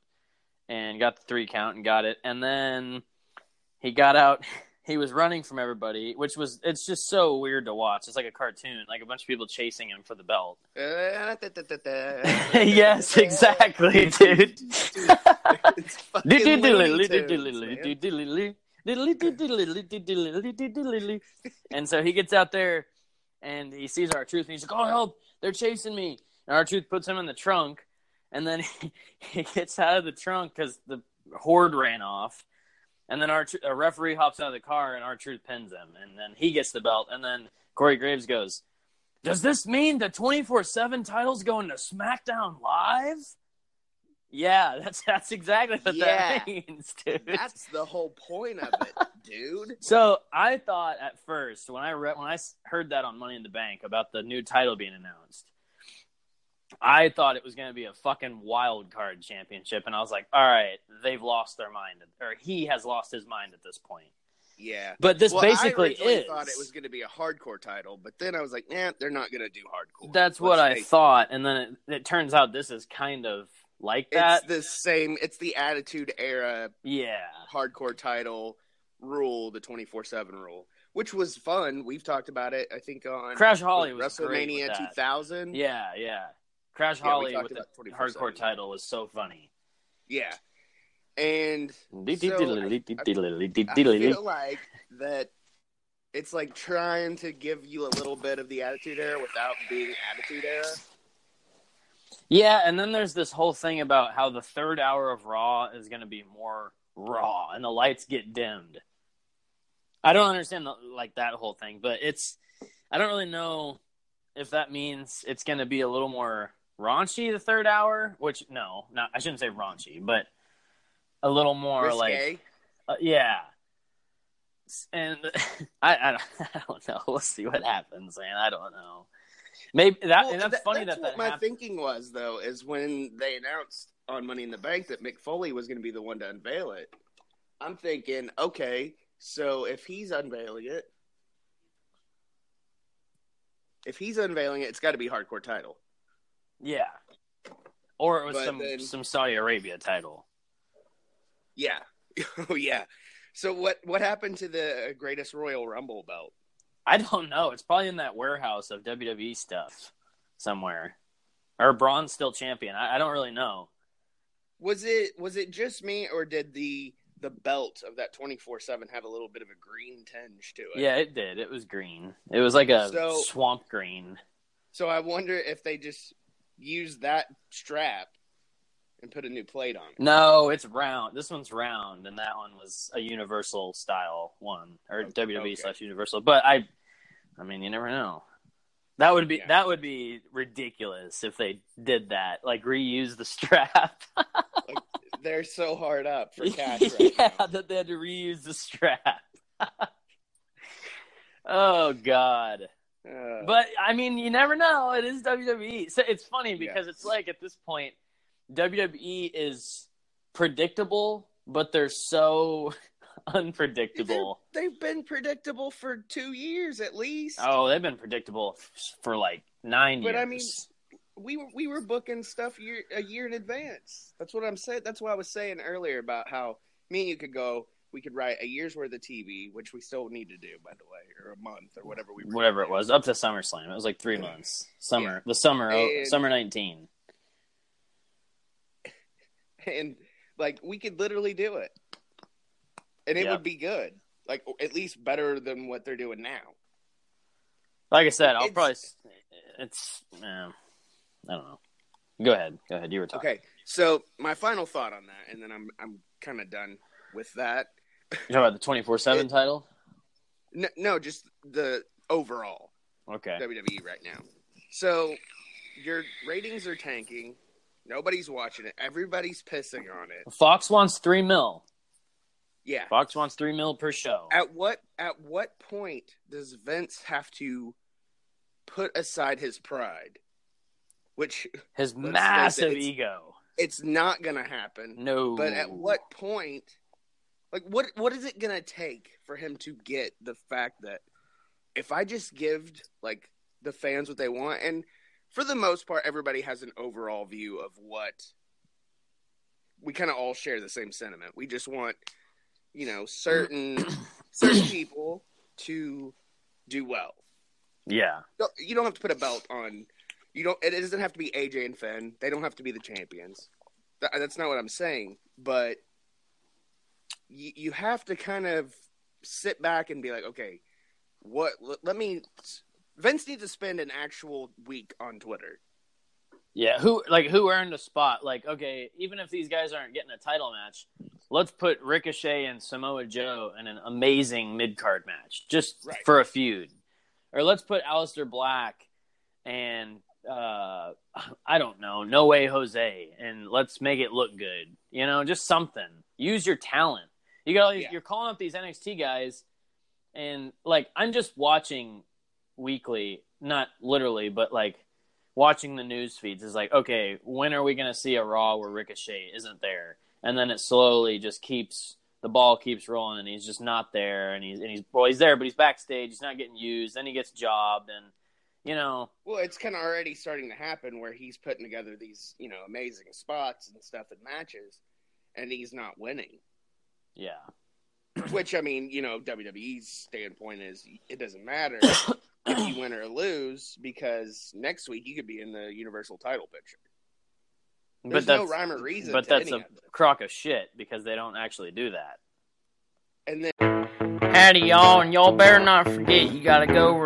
[0.69, 3.03] and got the three count and got it, and then
[3.79, 4.43] he got out.
[4.85, 8.05] He was running from everybody, which was it's just so weird to watch.
[8.09, 10.57] It's like a cartoon, like a bunch of people chasing him for the belt.
[12.53, 14.59] yes, exactly, dude.
[14.59, 16.29] It's fucking
[16.73, 17.07] Looney
[17.45, 17.85] Tunes, man.
[21.71, 22.87] and so he gets out there
[23.41, 25.17] and he sees R-Truth and he's like, "Oh help!
[25.39, 27.85] They're chasing me!" And R-Truth puts him in the trunk,
[28.31, 31.01] and then he, he gets out of the trunk because the
[31.35, 32.43] horde ran off.
[33.09, 36.17] And then our a referee hops out of the car, and R-Truth pins him, and
[36.17, 37.07] then he gets the belt.
[37.11, 38.61] And then Corey Graves goes,
[39.23, 43.17] "Does this mean the twenty four seven titles going to SmackDown Live?"
[44.31, 46.39] Yeah, that's that's exactly what Yeah.
[46.39, 47.21] that means, dude.
[47.27, 49.77] That's the whole point of it, dude.
[49.81, 53.43] So I thought at first when I read when I heard that on Money in
[53.43, 55.51] the Bank about the new title being announced,
[56.81, 60.11] I thought it was going to be a fucking wild card championship, and I was
[60.11, 63.77] like, all right, they've lost their mind, or he has lost his mind at this
[63.77, 64.07] point.
[64.57, 64.93] Yeah.
[64.99, 66.25] But this well, basically I is.
[66.25, 68.91] thought it was going to be a hardcore title, but then I was like, nah,
[68.99, 70.13] they're not going to do hardcore.
[70.13, 73.47] That's Let's what I thought, and then it, it turns out this is kind of
[73.79, 74.43] like that.
[74.43, 75.17] It's the same.
[75.21, 77.17] It's the Attitude Era yeah,
[77.51, 78.57] hardcore title
[79.01, 81.83] rule, the twenty four seven rule, which was fun.
[81.83, 82.69] We've talked about it.
[82.73, 84.95] I think on Crash Holly WrestleMania with two that.
[84.95, 85.55] thousand.
[85.55, 86.25] yeah, yeah.
[86.73, 89.49] Crash Yeah, Holly with the hardcore title was so funny.
[90.07, 90.33] yeah.
[91.15, 91.71] And
[94.11, 94.59] I feel like
[94.99, 95.29] that
[96.13, 99.93] it's like trying to give you a little bit of the Attitude Era without being
[100.11, 100.65] Attitude Era.
[102.29, 105.87] Yeah, and then there's this whole thing about how the third hour of Raw is
[105.87, 108.79] going to be more raw and the lights get dimmed.
[110.03, 112.37] I don't understand the, like that whole thing, but it's
[112.91, 113.79] I don't really know
[114.35, 118.43] if that means it's going to be a little more raunchy the third hour, which
[118.49, 120.25] no, not I shouldn't say raunchy, but
[121.21, 121.97] a little more Risque.
[121.97, 122.39] like
[122.87, 123.39] uh, yeah.
[124.91, 125.17] And
[125.81, 126.21] I, I, don't,
[126.55, 126.99] I don't know.
[127.07, 128.35] We'll see what happens, man.
[128.35, 129.05] I don't know.
[129.73, 132.39] Maybe that Well, and that's that- funny that's that what that my thinking was though
[132.39, 135.83] is when they announced on Money in the Bank that Mick Foley was going to
[135.83, 136.89] be the one to unveil it.
[137.61, 140.83] I'm thinking, okay, so if he's unveiling it,
[143.85, 145.77] if he's unveiling it, it's got to be hardcore title.
[146.63, 146.85] Yeah.
[147.99, 150.25] Or it was But some then- some Saudi Arabia title.
[151.55, 151.79] Yeah,
[152.49, 152.85] oh yeah.
[153.33, 156.33] So what what happened to the Greatest Royal Rumble belt?
[156.85, 157.51] I don't know.
[157.51, 159.91] It's probably in that warehouse of WWE stuff
[160.37, 160.97] somewhere.
[161.59, 162.75] Or Braun's still champion.
[162.75, 163.69] I, I don't really know.
[164.59, 168.59] Was it was it just me or did the the belt of that twenty four
[168.59, 170.81] seven have a little bit of a green tinge to it?
[170.81, 171.37] Yeah, it did.
[171.37, 172.15] It was green.
[172.31, 174.17] It was like a So- swamp green.
[174.71, 176.13] So I wonder if they just
[176.57, 178.07] used that strap
[179.01, 179.99] and put a new plate on it.
[179.99, 181.15] No, it's round.
[181.15, 185.55] This one's round, and that one was a Universal style one, or WWE okay.
[185.55, 186.21] slash Universal.
[186.21, 186.67] But I,
[187.37, 188.23] I mean, you never know.
[188.99, 189.47] That would be Yeah.
[189.47, 194.03] that would be ridiculous if they did that, like reuse the strap.
[195.23, 197.47] They're so hard up for cash right yeah, now.
[197.47, 199.21] that they had to reuse the strap.
[201.45, 202.67] oh God!
[203.07, 204.91] Uh, But I mean, you never know.
[204.91, 205.91] It is WWE.
[205.91, 206.95] So it's funny because Yes.
[206.95, 207.93] it's like at this point,
[208.53, 209.87] WWE is
[210.33, 212.73] predictable, but they're so
[213.27, 214.39] unpredictable.
[214.53, 217.39] they've been predictable for two years at least.
[217.41, 218.57] Oh, they've been predictable
[219.01, 220.15] for like nine But years.
[220.15, 220.41] But I mean,
[221.15, 224.13] we were we were booking stuff year, a year in advance.
[224.19, 224.81] That's what I'm saying.
[224.83, 226.57] That's what I was saying earlier about how
[226.89, 227.67] me and you could go.
[227.93, 230.71] We could write a year's worth of TV, which we still need to do, by
[230.71, 232.23] the way, or a month or whatever we.
[232.23, 234.65] whatever it was, up to SummerSlam, it was like three months.
[234.79, 236.87] Summer, the summer, oh, And- summer nineteen.
[239.67, 239.95] and
[240.37, 241.71] like we could literally do it,
[243.07, 243.31] and it Yeah.
[243.33, 243.93] would be good.
[244.27, 246.41] Like at least better than what they're doing now.
[247.91, 248.75] Like I said, I'll It's- probably.
[249.59, 250.03] It's.
[250.19, 250.51] Yeah,
[251.29, 251.59] I don't know.
[252.23, 252.57] Go ahead.
[252.69, 252.91] Go ahead.
[252.91, 253.29] You were talking.
[253.29, 256.77] Okay, so my final thought on that, and then I'm I'm kind of done
[257.13, 257.67] with that.
[258.13, 259.65] You're talking about the twenty four seven title.
[260.53, 262.71] No, no, just the overall.
[263.11, 263.37] Okay.
[263.41, 264.19] WWE right now.
[264.71, 265.15] So
[265.83, 267.35] your ratings are tanking.
[267.85, 268.73] Nobody's watching it.
[268.77, 270.31] Everybody's pissing on it.
[270.33, 271.63] Fox wants three mil.
[272.65, 272.87] Yeah.
[272.87, 274.29] Fox wants three mil per show.
[274.31, 277.75] At what at what point does Vince have to
[278.67, 280.19] put aside his pride?
[281.15, 283.35] Which His face it, massive it's- ego.
[283.57, 284.95] it's not gonna happen.
[284.99, 285.35] No.
[285.35, 286.63] But at what point
[287.53, 291.01] like what what is it gonna take for him to get the fact that
[291.75, 292.69] if I just give
[293.01, 293.29] like
[293.61, 294.83] the fans what they want and
[295.29, 298.25] for the most part everybody has an overall view of what
[299.83, 301.33] we kind of all share the same sentiment.
[301.35, 301.95] We just want
[302.73, 303.85] you know certain
[304.31, 305.23] certain people
[305.57, 306.13] to
[306.67, 307.13] do well.
[307.85, 308.21] Yeah.
[308.57, 309.85] You don't have to put a belt on.
[310.33, 310.57] You don't.
[310.63, 312.13] It doesn't have to be AJ and Finn.
[312.19, 313.49] They don't have to be the champions.
[314.01, 315.17] That's not what I'm saying.
[315.37, 315.77] But
[317.29, 318.73] you, you have to kind of
[319.23, 320.59] sit back and be like, okay,
[321.19, 321.53] what?
[321.61, 322.21] Let, let me.
[322.97, 325.59] Vince needs to spend an actual week on Twitter
[326.53, 328.23] Yeah, who like who earned a spot?
[328.23, 330.85] Like, okay, even if these guys aren't getting a title match,
[331.31, 335.97] let's put Ricochet and Samoa Joe in an amazing mid card match just Right.
[336.05, 336.69] for a feud,
[337.31, 338.75] or let's put Aleister Black
[339.43, 339.97] and
[340.29, 340.91] uh,
[341.45, 344.77] I don't know, No Way Jose, and let's make it look good.
[344.93, 345.87] You know, just something.
[346.17, 347.09] Use your talent.
[347.45, 347.91] You got all these, Yeah.
[347.93, 349.43] you're calling up these NXT guys,
[350.13, 352.03] and like I'm just watching
[352.57, 354.85] weekly, not literally, but like
[355.35, 358.55] watching the news feeds is like, okay, when are we going to see a Raw
[358.57, 359.97] where Ricochet isn't there?
[360.21, 364.35] And then it slowly just keeps the ball keeps rolling, and he's just not there,
[364.35, 366.95] and he's and he's well, he's there, but he's backstage, he's not getting used.
[366.95, 368.05] Then he gets jobbed, and
[368.63, 372.35] you know, Well, it's kind of already starting to happen where he's putting together these,
[372.39, 374.79] you know, amazing spots and stuff in matches,
[375.35, 376.39] and he's not winning.
[377.15, 377.41] yeah,
[378.31, 381.79] Which I mean, you know, WWE's standpoint is it doesn't matter
[382.45, 386.47] if you win or lose because next week you could be in the Universal Title
[386.53, 386.77] picture.
[388.05, 389.13] There's but no rhyme or reason.
[389.13, 389.91] but to that's any a of it.
[389.91, 392.19] crock of shit because they don't actually do that.
[393.27, 393.87] And then
[394.21, 397.05] Howdy, y'all, and y'all better not forget you gotta go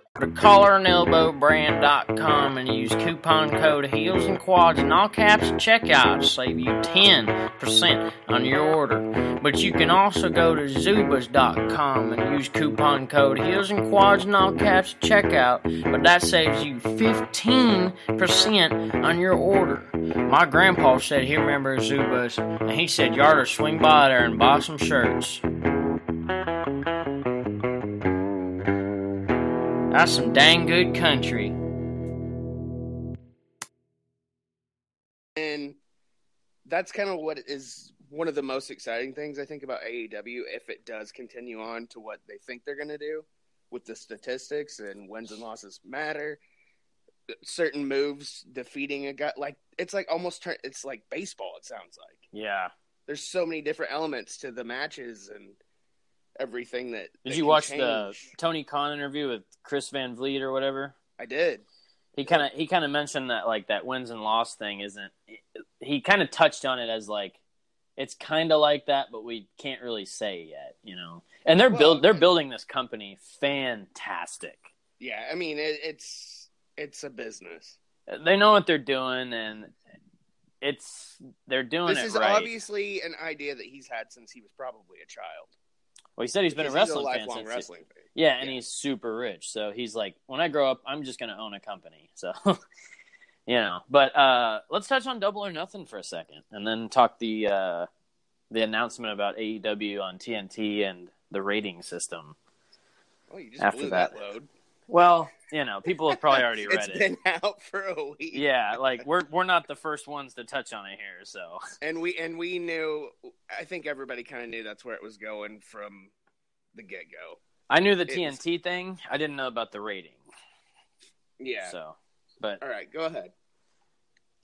[0.19, 6.27] To collarandelbowbrand.com and use coupon code heels and quads in all caps at checkout to
[6.27, 9.39] save you 10% on your order.
[9.41, 14.35] But you can also go to zubaz.com and use coupon code heels and quads in
[14.35, 19.81] all caps at checkout, but that saves you 15% on your order.
[19.93, 24.25] My grandpa said he remembers Zubaz, and he said you ought to swing by there
[24.25, 25.39] and buy some shirts.
[29.91, 31.53] That's some dang good country.
[35.37, 35.75] and
[36.65, 40.41] that's kind of what is one of the most exciting things I think about AEW
[40.47, 43.23] if it does continue on to what they think they're going to do
[43.71, 46.37] with the statistics and wins and losses matter.
[47.43, 51.53] Certain moves defeating a guy like it's like almost turn it's like baseball.
[51.57, 52.67] It sounds like Yeah.
[53.07, 55.49] there's so many different elements to the matches and
[56.39, 57.09] everything that.
[57.23, 58.15] Did that you watch the.
[58.37, 60.95] Tony Khan interview with Chris Van Vliet or whatever?
[61.19, 61.61] I did.
[62.15, 65.11] He kind of he kind of mentioned that like that wins and loss thing isn't.
[65.79, 67.35] He kind of touched on it as like
[67.97, 71.23] it's kind of like that, but we can't really say yet, you know.
[71.45, 74.57] And they're Well, build they're building this company fantastic.
[74.99, 77.77] Yeah, I mean it, it's it's a business.
[78.25, 79.67] They know what they're doing, and
[80.61, 81.17] it's
[81.47, 82.31] they're doing This it is right.
[82.31, 85.47] obviously an idea that he's had since he was probably a child.
[86.21, 88.03] Well, he said he's been a wrestling fan lifelong since wrestling fan.
[88.13, 88.55] Yeah, and Yeah.
[88.55, 89.49] he's super rich.
[89.49, 92.09] So he's like, when I grow up, I'm just going to own a company.
[92.13, 93.79] So, you know.
[93.89, 97.47] But uh, let's touch on Double or Nothing for a second, and then talk the
[97.47, 97.85] uh,
[98.51, 102.35] the announcement about AEW on TNT and the rating system.
[103.33, 104.13] Oh, you just After blew that.
[104.13, 104.47] that, load.
[104.87, 106.99] Well, you know, people have probably already read It's it.
[106.99, 108.31] been out for a week.
[108.33, 111.23] Yeah, like we're we're not the first ones to touch on it here.
[111.25, 113.09] So and we and we knew.
[113.59, 116.09] I think everybody kind of knew that's where it was going from
[116.75, 117.37] the get go.
[117.69, 118.99] I knew the It was- TNT thing.
[119.09, 120.11] I didn't know about the rating.
[121.39, 121.69] Yeah.
[121.69, 121.95] So,
[122.39, 123.31] but All right, go ahead.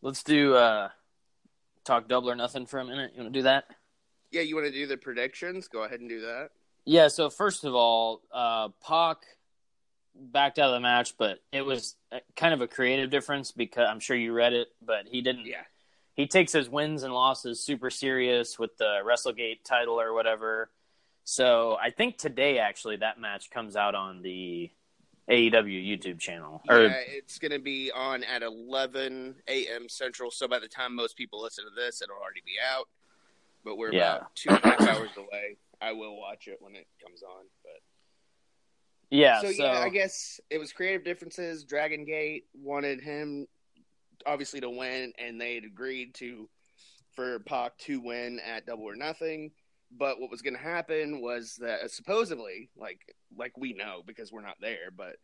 [0.02, 0.90] let's do uh,
[1.86, 3.12] talk Double or Nothing for a minute.
[3.16, 3.66] You want to do that?
[4.32, 5.68] Yeah, you want to do the predictions?
[5.68, 6.50] Go ahead and do that.
[6.86, 9.18] Yeah, so first of all, uh, Pac
[10.20, 11.96] backed out of the match, but it was
[12.36, 15.46] kind of a creative difference because I'm sure you read it, but he didn't.
[15.46, 15.64] Yeah.
[16.16, 20.70] He takes his wins and losses super serious with the WrestleGate title or whatever.
[21.24, 24.72] So I think today, actually, that match comes out on the
[25.30, 26.64] AEW YouTube channel.
[26.70, 29.90] Or Yeah, it's going to be on at 11 a.m.
[29.90, 30.32] Central.
[30.32, 32.88] So by the time most people listen to this, it'll already be out.
[33.64, 34.18] But we're Yeah.
[34.18, 35.58] about two and a half hours away.
[35.82, 37.46] I will watch it when it comes on.
[37.62, 37.82] But
[39.10, 41.64] yeah, so, so, yeah, I guess it was creative differences.
[41.64, 43.48] Dragon Gate wanted him
[44.26, 46.50] obviously to win, and they had agreed to
[47.14, 49.52] for Pac to win at Double or Nothing.
[49.92, 53.00] But what was going to happen was that supposedly, like
[53.38, 55.16] like we know because we're not there, but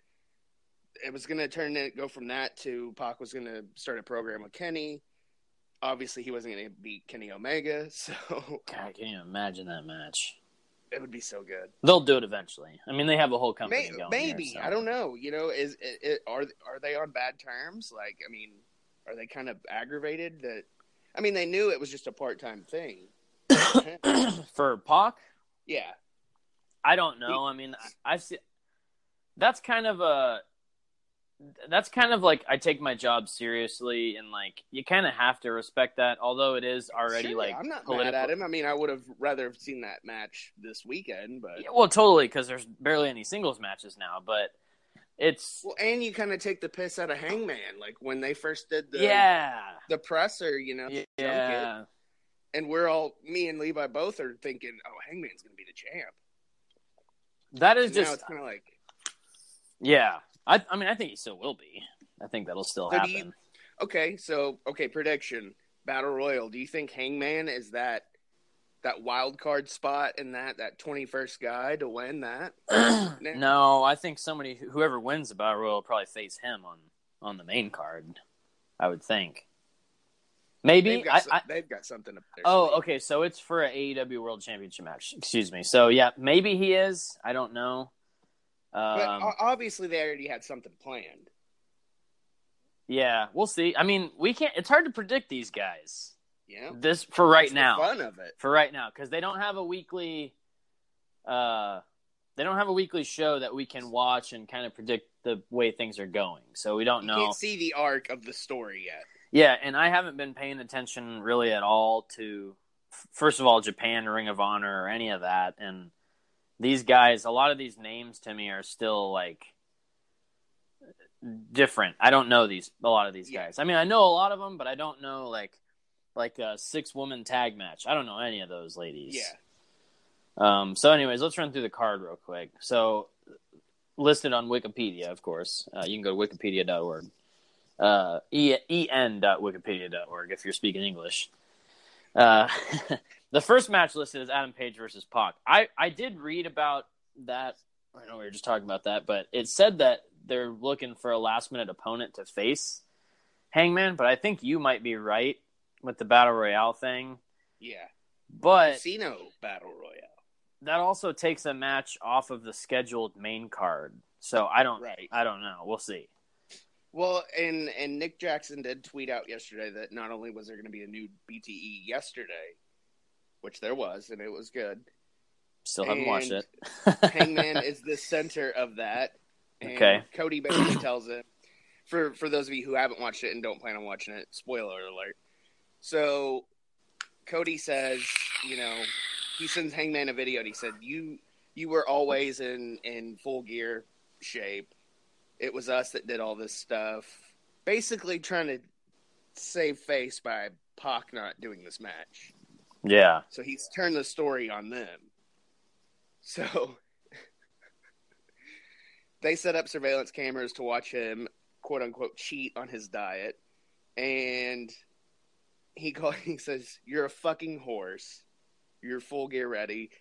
[1.06, 4.00] it was going to turn it go from that to Pac was going to start
[4.00, 5.02] a program with Kenny.
[5.82, 10.38] Obviously, he wasn't going to beat Kenny Omega, so God, can you imagine that match?
[10.94, 11.70] It would be so good.
[11.84, 12.80] They'll do it eventually.
[12.88, 14.10] I mean, they have a whole company May- going.
[14.10, 14.68] maybe here, so.
[14.68, 15.16] I don't know.
[15.16, 17.92] You know, is it, it, are are they on bad terms?
[17.96, 18.52] Like, I mean,
[19.08, 20.64] are they kind of aggravated that?
[21.16, 23.08] I mean, they knew it was just a part time thing.
[24.56, 25.16] For Pac,
[25.66, 25.92] yeah,
[26.84, 27.46] I don't know.
[27.46, 27.76] I mean,
[28.06, 28.40] I- I've seen.
[29.38, 30.40] That's kind of a.
[31.70, 35.40] That's kind of like I take my job seriously, and like you kind of have
[35.42, 36.18] to respect that.
[36.22, 38.12] Although it is already Sure, like I'm not political.
[38.12, 38.44] mad at him.
[38.44, 41.88] I mean, I would have rather have seen that match this weekend, but Yeah, well,
[41.88, 44.22] totally, because there's barely any singles matches now.
[44.26, 44.52] But
[45.18, 48.34] it's well, and you kind of take the piss out of Hangman, like when they
[48.34, 51.84] first did the yeah, the presser, you know, yeah.
[52.54, 56.14] and we're all me and Levi both are thinking, oh, Hangman's gonna be the champ.
[57.54, 58.64] That is And just it's kind of like
[59.80, 60.18] yeah.
[60.48, 61.82] I I mean, I think he still will be.
[62.22, 63.12] I think that'll still So happen.
[63.12, 63.34] you-
[63.82, 66.50] Okay, so okay, prediction battle royal.
[66.50, 68.04] Do you think Hangman is that
[68.84, 72.54] that wild card spot in that that twenty first guy to win that?
[73.22, 76.78] no, I think somebody whoever wins the battle royal will probably face him on
[77.22, 78.20] on the main card.
[78.80, 79.48] I would think.
[80.64, 82.44] Maybe They've got, I, some- I they've got something up there.
[82.46, 83.00] Oh, okay.
[83.00, 85.14] So it's for a AEW World Championship match.
[85.18, 85.64] Excuse me.
[85.64, 87.18] So yeah, maybe he is.
[87.24, 87.92] I don't know.
[88.74, 91.30] But Um, o- obviously, they already had something planned.
[92.88, 93.76] yeah, we'll see.
[93.76, 94.54] I mean, we can't.
[94.56, 96.14] It's hard to predict these guys.
[96.48, 96.72] Yeah.
[96.74, 97.78] This for right That's the now.
[97.78, 98.36] fun of it.
[98.38, 100.34] For right now, because they don't have a weekly.
[101.26, 101.82] Uh,
[102.36, 105.42] they don't have a weekly show that we can watch and kind of predict the
[105.50, 106.42] way things are going.
[106.54, 107.16] So we don't You know.
[107.18, 109.04] can't see the arc of the story yet.
[109.32, 112.56] Yeah, and I haven't been paying attention really at all to,
[112.92, 115.56] f- first of all, Japan, Ring of Honor, or any of that.
[115.60, 115.92] And
[116.60, 119.46] these guys, a lot of these names to me are still like
[121.52, 121.96] different.
[122.00, 123.46] I don't know these a lot of these Yeah.
[123.46, 123.60] guys.
[123.60, 125.52] I mean, I know a lot of them, but I don't know like
[126.16, 127.86] like a six woman tag match.
[127.88, 129.16] I don't know any of those ladies.
[129.16, 129.24] Yeah.
[130.36, 132.52] Um, so, anyways, let's run through the card real quick.
[132.60, 133.10] So,
[133.98, 135.68] listed on Wikipedia, of course.
[135.74, 137.06] Uh, you can go to wikipedia.org.
[137.80, 141.30] Uh, e- en.wikipedia.org if you're speaking English.
[142.16, 142.48] Uh,
[143.34, 145.34] the first match listed is Adam Page versus Pac.
[145.46, 146.86] I, I did read about
[147.26, 147.58] that.
[147.96, 151.10] I know we were just talking about that, but it said that they're looking for
[151.10, 152.82] a last minute opponent to face
[153.50, 155.38] Hangman, but I think you might be right
[155.82, 157.18] with the Battle Royale thing.
[157.60, 157.88] Yeah.
[158.30, 160.10] But Casino battle royale.
[160.62, 163.96] that also takes a match off of the scheduled main card.
[164.20, 165.10] So I don't Right.
[165.12, 165.64] I don't know.
[165.66, 166.08] We'll see.
[166.92, 170.66] Well, and and Nick Jackson did tweet out yesterday that not only was there going
[170.66, 172.54] to be a new BTE yesterday,
[173.44, 174.80] which there was, and it was good.
[175.66, 176.46] Still haven't watched it.
[177.14, 179.12] Hangman is the center of that.
[179.62, 180.02] And Okay.
[180.14, 181.24] Cody basically tells him,
[181.86, 184.28] for for those of you who haven't watched it and don't plan on watching it,
[184.32, 185.18] spoiler alert.
[185.82, 186.46] So,
[187.26, 188.02] Cody says,
[188.48, 188.76] you know,
[189.38, 191.20] he sends Hangman a video and he said, "You
[191.56, 193.84] you were always in in full gear
[194.22, 194.74] shape.
[195.40, 197.06] It was us that did all this stuff.
[197.66, 198.60] Basically, trying to
[199.36, 202.34] save face by Pac not doing this match."
[202.84, 203.22] Yeah.
[203.30, 205.00] So he's turned the story on them.
[206.22, 206.78] So
[209.22, 211.28] they set up surveillance cameras to watch him,
[211.62, 213.36] quote unquote, cheat on his diet.
[213.98, 214.72] And
[215.76, 218.24] he call, he says, You're a fucking horse.
[218.82, 219.92] You're full gear ready.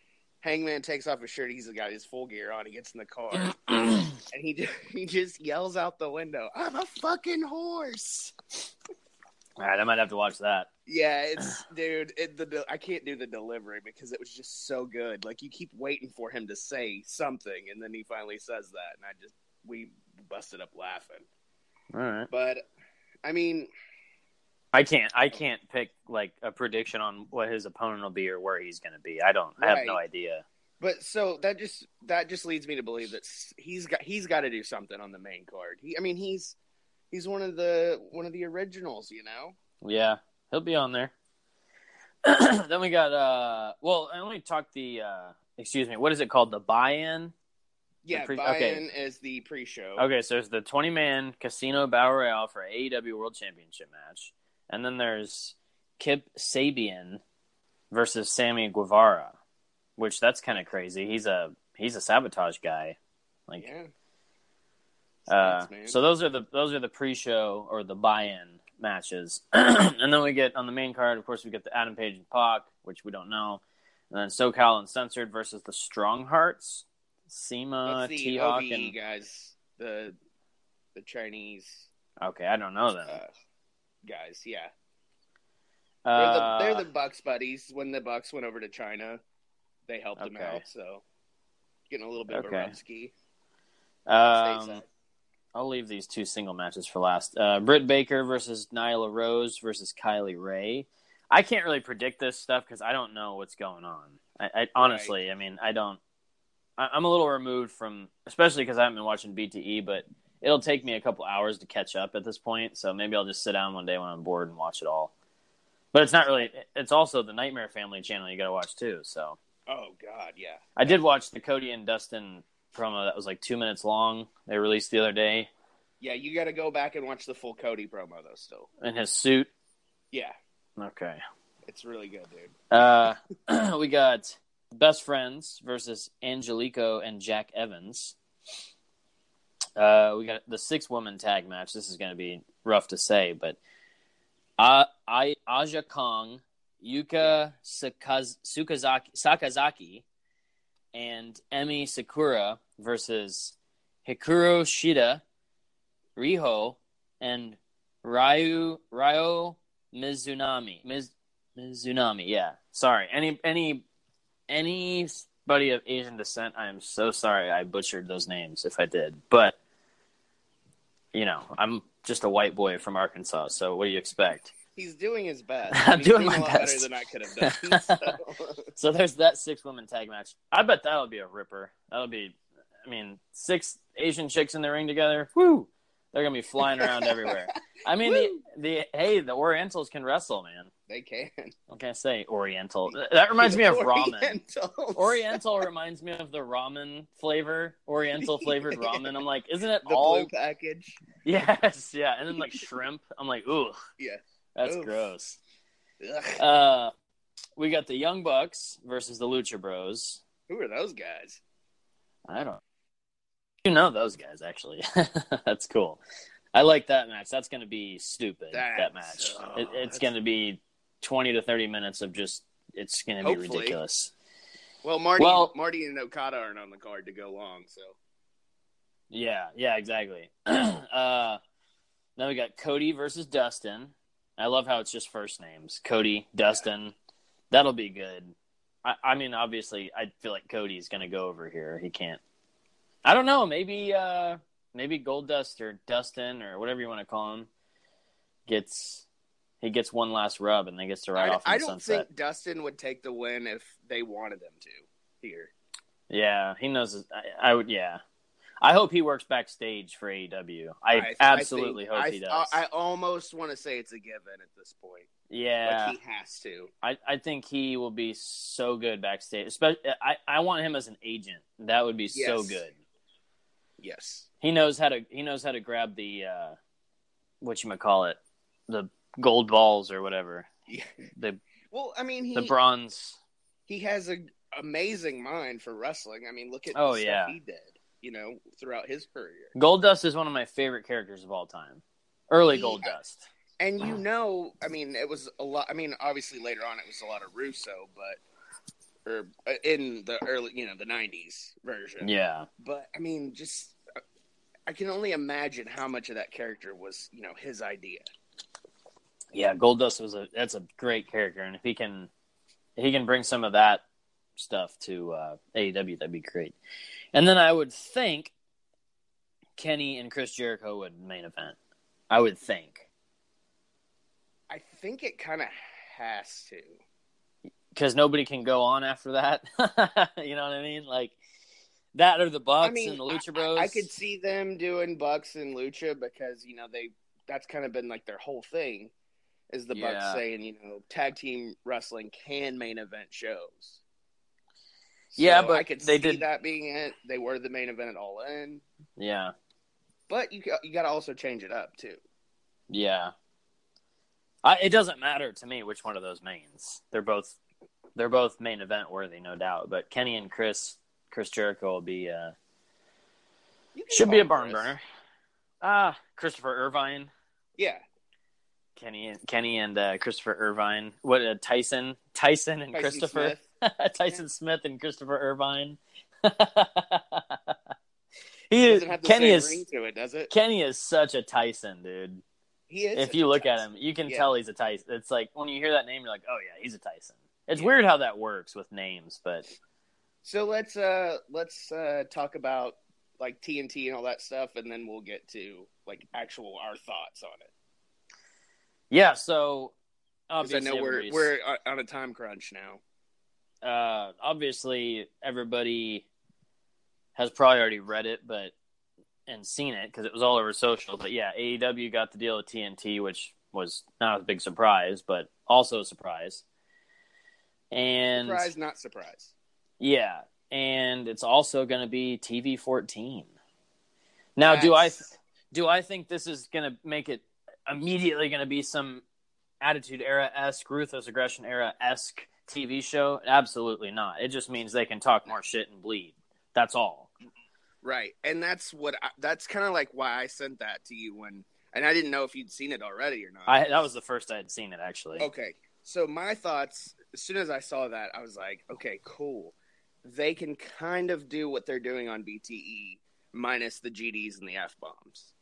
[0.40, 1.52] Hangman takes off his shirt.
[1.52, 2.66] He's got his full gear on.
[2.66, 3.30] He gets in the car.
[3.68, 4.04] and
[4.34, 8.32] he, ju- he just yells out the window, I'm a fucking horse.
[9.56, 10.66] All right, I might have to watch that.
[10.86, 12.12] Yeah, it's dude.
[12.16, 15.24] It, the, the I can't do the delivery because it was just so good.
[15.24, 18.96] Like you keep waiting for him to say something, and then he finally says that,
[18.96, 19.34] and I just
[19.66, 19.90] we
[20.28, 21.24] busted up laughing.
[21.94, 22.26] All right.
[22.30, 22.58] But
[23.22, 23.68] I mean,
[24.72, 28.40] I can't I can't pick like a prediction on what his opponent will be or
[28.40, 29.20] where he's going to be.
[29.22, 30.44] I don't I have no idea.
[30.80, 34.26] but so that just that just leads me to believe that s- he's got he's
[34.26, 35.78] got to do something on the main card.
[35.80, 36.56] He, I mean, he's
[37.10, 39.52] he's one of the one of the originals, you know.
[39.86, 40.16] Yeah,
[40.52, 41.10] he'll be on there.
[42.24, 46.30] then we got uh well, I only talked the uh excuse me, what is it
[46.30, 46.52] called?
[46.52, 47.32] The buy-in?
[48.04, 48.90] Yeah, pre- buy-in okay.
[48.96, 49.96] as the pre-show.
[50.00, 54.32] Okay, so there's the 20 man casino battle royale for AEW World Championship match,
[54.70, 55.56] and then there's
[55.98, 57.20] Kip Sabian
[57.92, 59.32] versus Sammy Guevara,
[59.96, 61.06] which that's kind of crazy.
[61.06, 62.98] He's a he's a sabotage guy.
[63.46, 65.34] Like, Yeah.
[65.34, 69.42] uh, so those are the those are the pre show or the buy in matches,
[69.52, 71.16] and then we get on the main card.
[71.18, 73.60] Of course, we get the Adam Page and Pac, which we don't know,
[74.10, 76.84] and then SoCal Uncensored versus the Strong Hearts,
[77.28, 80.14] CIMA, T Hawk, and guys, the
[80.94, 81.86] the Chinese
[82.20, 83.06] okay, I don't know them.
[83.08, 83.18] uh,
[84.06, 84.42] guys.
[84.44, 84.58] Yeah,
[86.04, 87.70] they're, Uh, the, they're the Bucks buddies.
[87.72, 89.20] When the Bucks went over to China,
[89.88, 90.62] they helped them out.
[90.66, 91.02] So
[91.90, 93.12] getting a little bit of a rough ski.
[94.06, 94.82] um.
[95.54, 97.36] I'll leave these two single matches for last.
[97.36, 100.86] Uh, Britt Baker versus Nyla Rose versus Kylie Rae.
[101.30, 104.04] I can't really predict this stuff because I don't know what's going on.
[104.40, 105.98] I, I honestly, I mean, I don't.
[106.76, 110.04] I, I'm a little removed from, especially because I haven't been watching BTE, but
[110.40, 112.78] it'll take me a couple hours to catch up at this point.
[112.78, 115.14] So maybe I'll just sit down one day when I'm bored and watch it all.
[115.92, 116.50] But it's not really.
[116.74, 119.00] It's also the Nightmare Family channel you got to watch too.
[119.02, 119.38] So
[119.68, 120.56] Oh God, yeah.
[120.76, 122.42] I did watch the Cody and Dustin
[122.72, 124.26] promo that was like two minutes long.
[124.46, 125.48] They released the other day
[126.00, 128.34] Yeah, you got to go back and watch the full Cody promo though.
[128.34, 129.48] Still, in his suit.
[130.10, 130.32] yeah,
[130.80, 131.16] Okay.
[131.68, 132.50] it's really good, dude.
[132.70, 133.14] Uh,
[133.78, 134.36] we got
[134.74, 138.14] Best Friends versus Angelico and Jack Evans.
[139.74, 141.72] Uh, we got the six woman tag match.
[141.72, 143.56] This is going to be rough to say, but
[144.58, 146.40] uh, I Aja Kong,
[146.84, 150.02] Yuka Sakaz- Sukazaki, Sakazaki,
[150.94, 153.54] and Emi Sakura versus
[154.08, 155.22] Hikuro Shida,
[156.18, 156.76] Riho,
[157.20, 157.56] and
[158.02, 159.56] Ryu Ryo
[159.94, 160.84] Mizunami.
[160.84, 161.10] Miz,
[161.56, 162.52] Mizunami, yeah.
[162.72, 163.06] Sorry.
[163.12, 163.84] Any any
[164.48, 169.16] anybody of Asian descent, I am so sorry I butchered those names if I did.
[169.30, 169.54] But
[171.12, 174.52] you know, I'm just a white boy from Arkansas, so what do you expect?
[174.74, 175.74] He's doing his best.
[175.88, 176.74] I'm He's doing a my lot best.
[176.76, 177.80] better than I could have done.
[177.82, 177.96] so.
[178.74, 180.34] So there's that six woman tag match.
[180.50, 181.70] I bet that'll be a ripper.
[181.90, 182.34] That'll be
[182.84, 185.28] I mean, six Asian chicks in the ring together.
[185.36, 185.68] Whoo!
[186.12, 187.46] They're gonna be flying around everywhere.
[187.86, 190.64] I mean, the, the hey, the Orientals can wrestle, man.
[190.88, 191.30] they can.
[191.66, 192.24] What can I say?
[192.28, 192.90] Oriental.
[193.12, 194.40] That reminds me of ramen.
[194.96, 199.14] Oriental reminds me of the ramen flavor, Oriental flavored ramen.
[199.16, 200.16] I'm like, isn't it the all?
[200.16, 200.94] blue package.
[201.24, 203.00] Yes, yeah, and then like shrimp.
[203.18, 204.16] I'm like, ooh, Yeah.
[204.54, 204.84] That's Oof.
[204.84, 205.38] gross.
[206.40, 206.90] Uh,
[207.56, 210.22] we got the Young Bucks versus the Lucha Bros.
[210.48, 211.40] Who are those guys?
[212.28, 212.60] I don't.
[213.64, 214.82] You know those guys actually.
[215.46, 216.00] that's cool.
[216.52, 217.28] I like that match.
[217.30, 218.48] That's going to be stupid.
[218.52, 219.34] that match.
[219.38, 220.60] oh, it, it's going to be
[221.00, 222.42] twenty to thirty minutes of just.
[222.74, 223.58] It's going to be Hopefully.
[223.58, 224.12] ridiculous.
[224.84, 227.80] Well, Marty, Well- Marty and Okada aren't on the card to go long, so
[229.10, 230.30] Yeah, yeah, exactly.
[230.46, 231.38] uh,
[232.16, 233.88] now we got Cody versus Dustin.
[234.38, 235.80] I love how it's just first names.
[235.84, 236.94] Cody, Dustin.
[237.50, 238.34] That'll be good.
[238.84, 241.78] I, I mean, obviously, I feel like Cody's going to go over here.
[241.82, 242.20] He can't.
[243.04, 243.46] I don't know.
[243.46, 244.38] Maybe, uh,
[244.74, 247.46] maybe Gold Dust or Dustin or whatever you want to call him
[248.48, 249.06] gets
[249.60, 252.06] he gets one last rub and then gets to ride I, off I don't sunset.
[252.08, 254.70] think Dustin would take the win if they wanted them to.
[255.20, 255.50] Here,
[256.08, 257.04] Yeah, he knows.
[257.12, 257.70] I, I would.
[257.70, 257.98] Yeah,
[258.62, 260.68] I hope he works backstage for AEW.
[260.84, 262.48] I, absolutely think- hope I, he does.
[262.52, 265.04] I, I almost want to say it's a given at this point.
[265.28, 266.68] yeah, Like he has to.
[266.82, 269.46] I, I think he will be so good backstage.
[269.48, 271.42] Especially, I, I want him as an agent.
[271.58, 272.72] That would be so good.
[273.80, 274.26] Yes.
[274.40, 276.54] He knows how to he knows how to grab the uh,
[277.40, 278.16] what you might call it,
[278.68, 278.88] the
[279.20, 280.84] gold balls or whatever, Yeah.
[281.16, 281.38] the
[281.72, 283.14] Well, I mean, he the bronze.
[283.64, 286.22] he has an amazing mind for wrestling.
[286.28, 287.26] I mean, look at Oh, yeah.
[287.26, 287.56] he did.
[288.02, 291.46] You know, throughout his career, Gold Dust is one of my favorite characters of all
[291.46, 291.82] time.
[292.30, 293.18] Early He- Gold Dust.
[293.60, 295.66] and you know, I mean, it was a lot.
[295.70, 300.02] I mean, obviously later on, it was a lot of Russo, but or uh, in
[300.04, 302.08] the early, you know, the '90s version.
[302.08, 304.00] Yeah, But I mean, just uh,
[304.66, 308.00] I can only imagine how much of that character was, you know, his idea.
[309.32, 309.54] yeah.
[309.54, 312.08] Gold Dust was a that's a great character, and if he can
[312.76, 313.80] if he can bring some of that
[314.36, 316.54] stuff to uh, AEW, that'd be great.
[317.12, 318.32] And then I would think
[319.56, 321.56] Kenny and Chris Jericho would main event.
[322.08, 322.88] I would think.
[324.50, 325.48] I think it kind of
[325.98, 326.60] has to.
[327.70, 329.42] because nobody can go on after that.
[330.18, 330.84] you know what I mean?
[330.84, 331.12] Like
[331.94, 333.58] that or the Bucks I mean, and the Lucha Bros.
[333.58, 336.90] I, I could see them doing Bucks and Lucha because you know they
[337.28, 338.90] that's kind of been like their whole thing
[339.52, 343.81] is the Bucks saying you know tag team wrestling can main event shows.
[345.14, 346.94] Yeah, So but I could they see did- that being it.
[347.08, 348.60] They were the main event at All In,
[348.96, 349.32] Yeah,
[350.08, 351.96] but you got, you got to also change it up too.
[352.68, 353.10] yeah.
[354.44, 356.82] I, it doesn't matter to me which one of those mains.
[356.90, 357.36] They're both
[357.94, 359.70] they're both main event worthy, no doubt.
[359.70, 360.78] But Kenny and Chris
[361.12, 362.32] Chris Jericho will be uh,
[363.90, 364.52] should be a barn Chris.
[364.54, 364.80] burner.
[365.62, 367.10] Ah, Christopher Irvine.
[367.56, 367.76] Yeah,
[368.74, 370.92] Kenny and Kenny and uh, Christopher Irvine.
[371.02, 373.36] What uh, Tyson, Tyson and Tyson Christopher,
[373.94, 375.78] Tyson Smith and Christopher Irvine.
[378.50, 380.30] he is doesn't have the Kenny same is ring to it, does it?
[380.30, 382.22] Kenny is such a Tyson dude.
[382.68, 382.98] He is.
[382.98, 384.16] if you look at him, you can Yeah.
[384.16, 384.94] tell he's a Tyson.
[384.94, 387.16] It's like when you hear that name, you're like, oh yeah, he's a Tyson.
[387.46, 387.66] It's Yeah.
[387.66, 389.46] weird how that works with names, but
[390.22, 392.76] So let's uh let's uh talk about
[393.20, 397.22] like TNT and all that stuff, and then we'll get to like actual our thoughts
[397.22, 398.14] on it.
[398.90, 399.14] yeah.
[399.14, 399.72] So
[400.28, 402.80] Because I know we're everybody's- we're on a time crunch now.
[403.62, 406.06] Uh, obviously everybody
[407.14, 408.52] has probably already read it, but
[409.28, 410.96] and seen it because it was all over social.
[410.96, 415.30] But yeah, AEW got the deal with TNT, which was not a big surprise, but
[415.46, 416.44] also a surprise.
[417.70, 419.32] And Surprise, not surprise.
[419.78, 423.24] yeah, and it's also going to be TV fourteen.
[424.36, 424.90] Now, do I
[425.52, 427.22] do I think this is going to make it
[427.70, 429.02] immediately going to be some
[429.60, 433.20] Attitude Era esque, Ruthless Aggression Era esque TV show?
[433.26, 434.20] Absolutely not.
[434.20, 436.14] It just means they can talk more shit and bleed.
[436.54, 437.10] That's all.
[437.82, 441.16] Right, and that's what I, that's kind of like why I sent that to you
[441.16, 443.42] when, and I didn't know if you'd seen it already or not.
[443.48, 445.20] I that was the first I had seen it actually.
[445.20, 449.54] Okay, so my thoughts as soon as I saw that, I was like, okay, cool.
[450.04, 452.98] They can kind of do what they're doing on BTE
[453.32, 455.32] minus the GDs and the F bombs.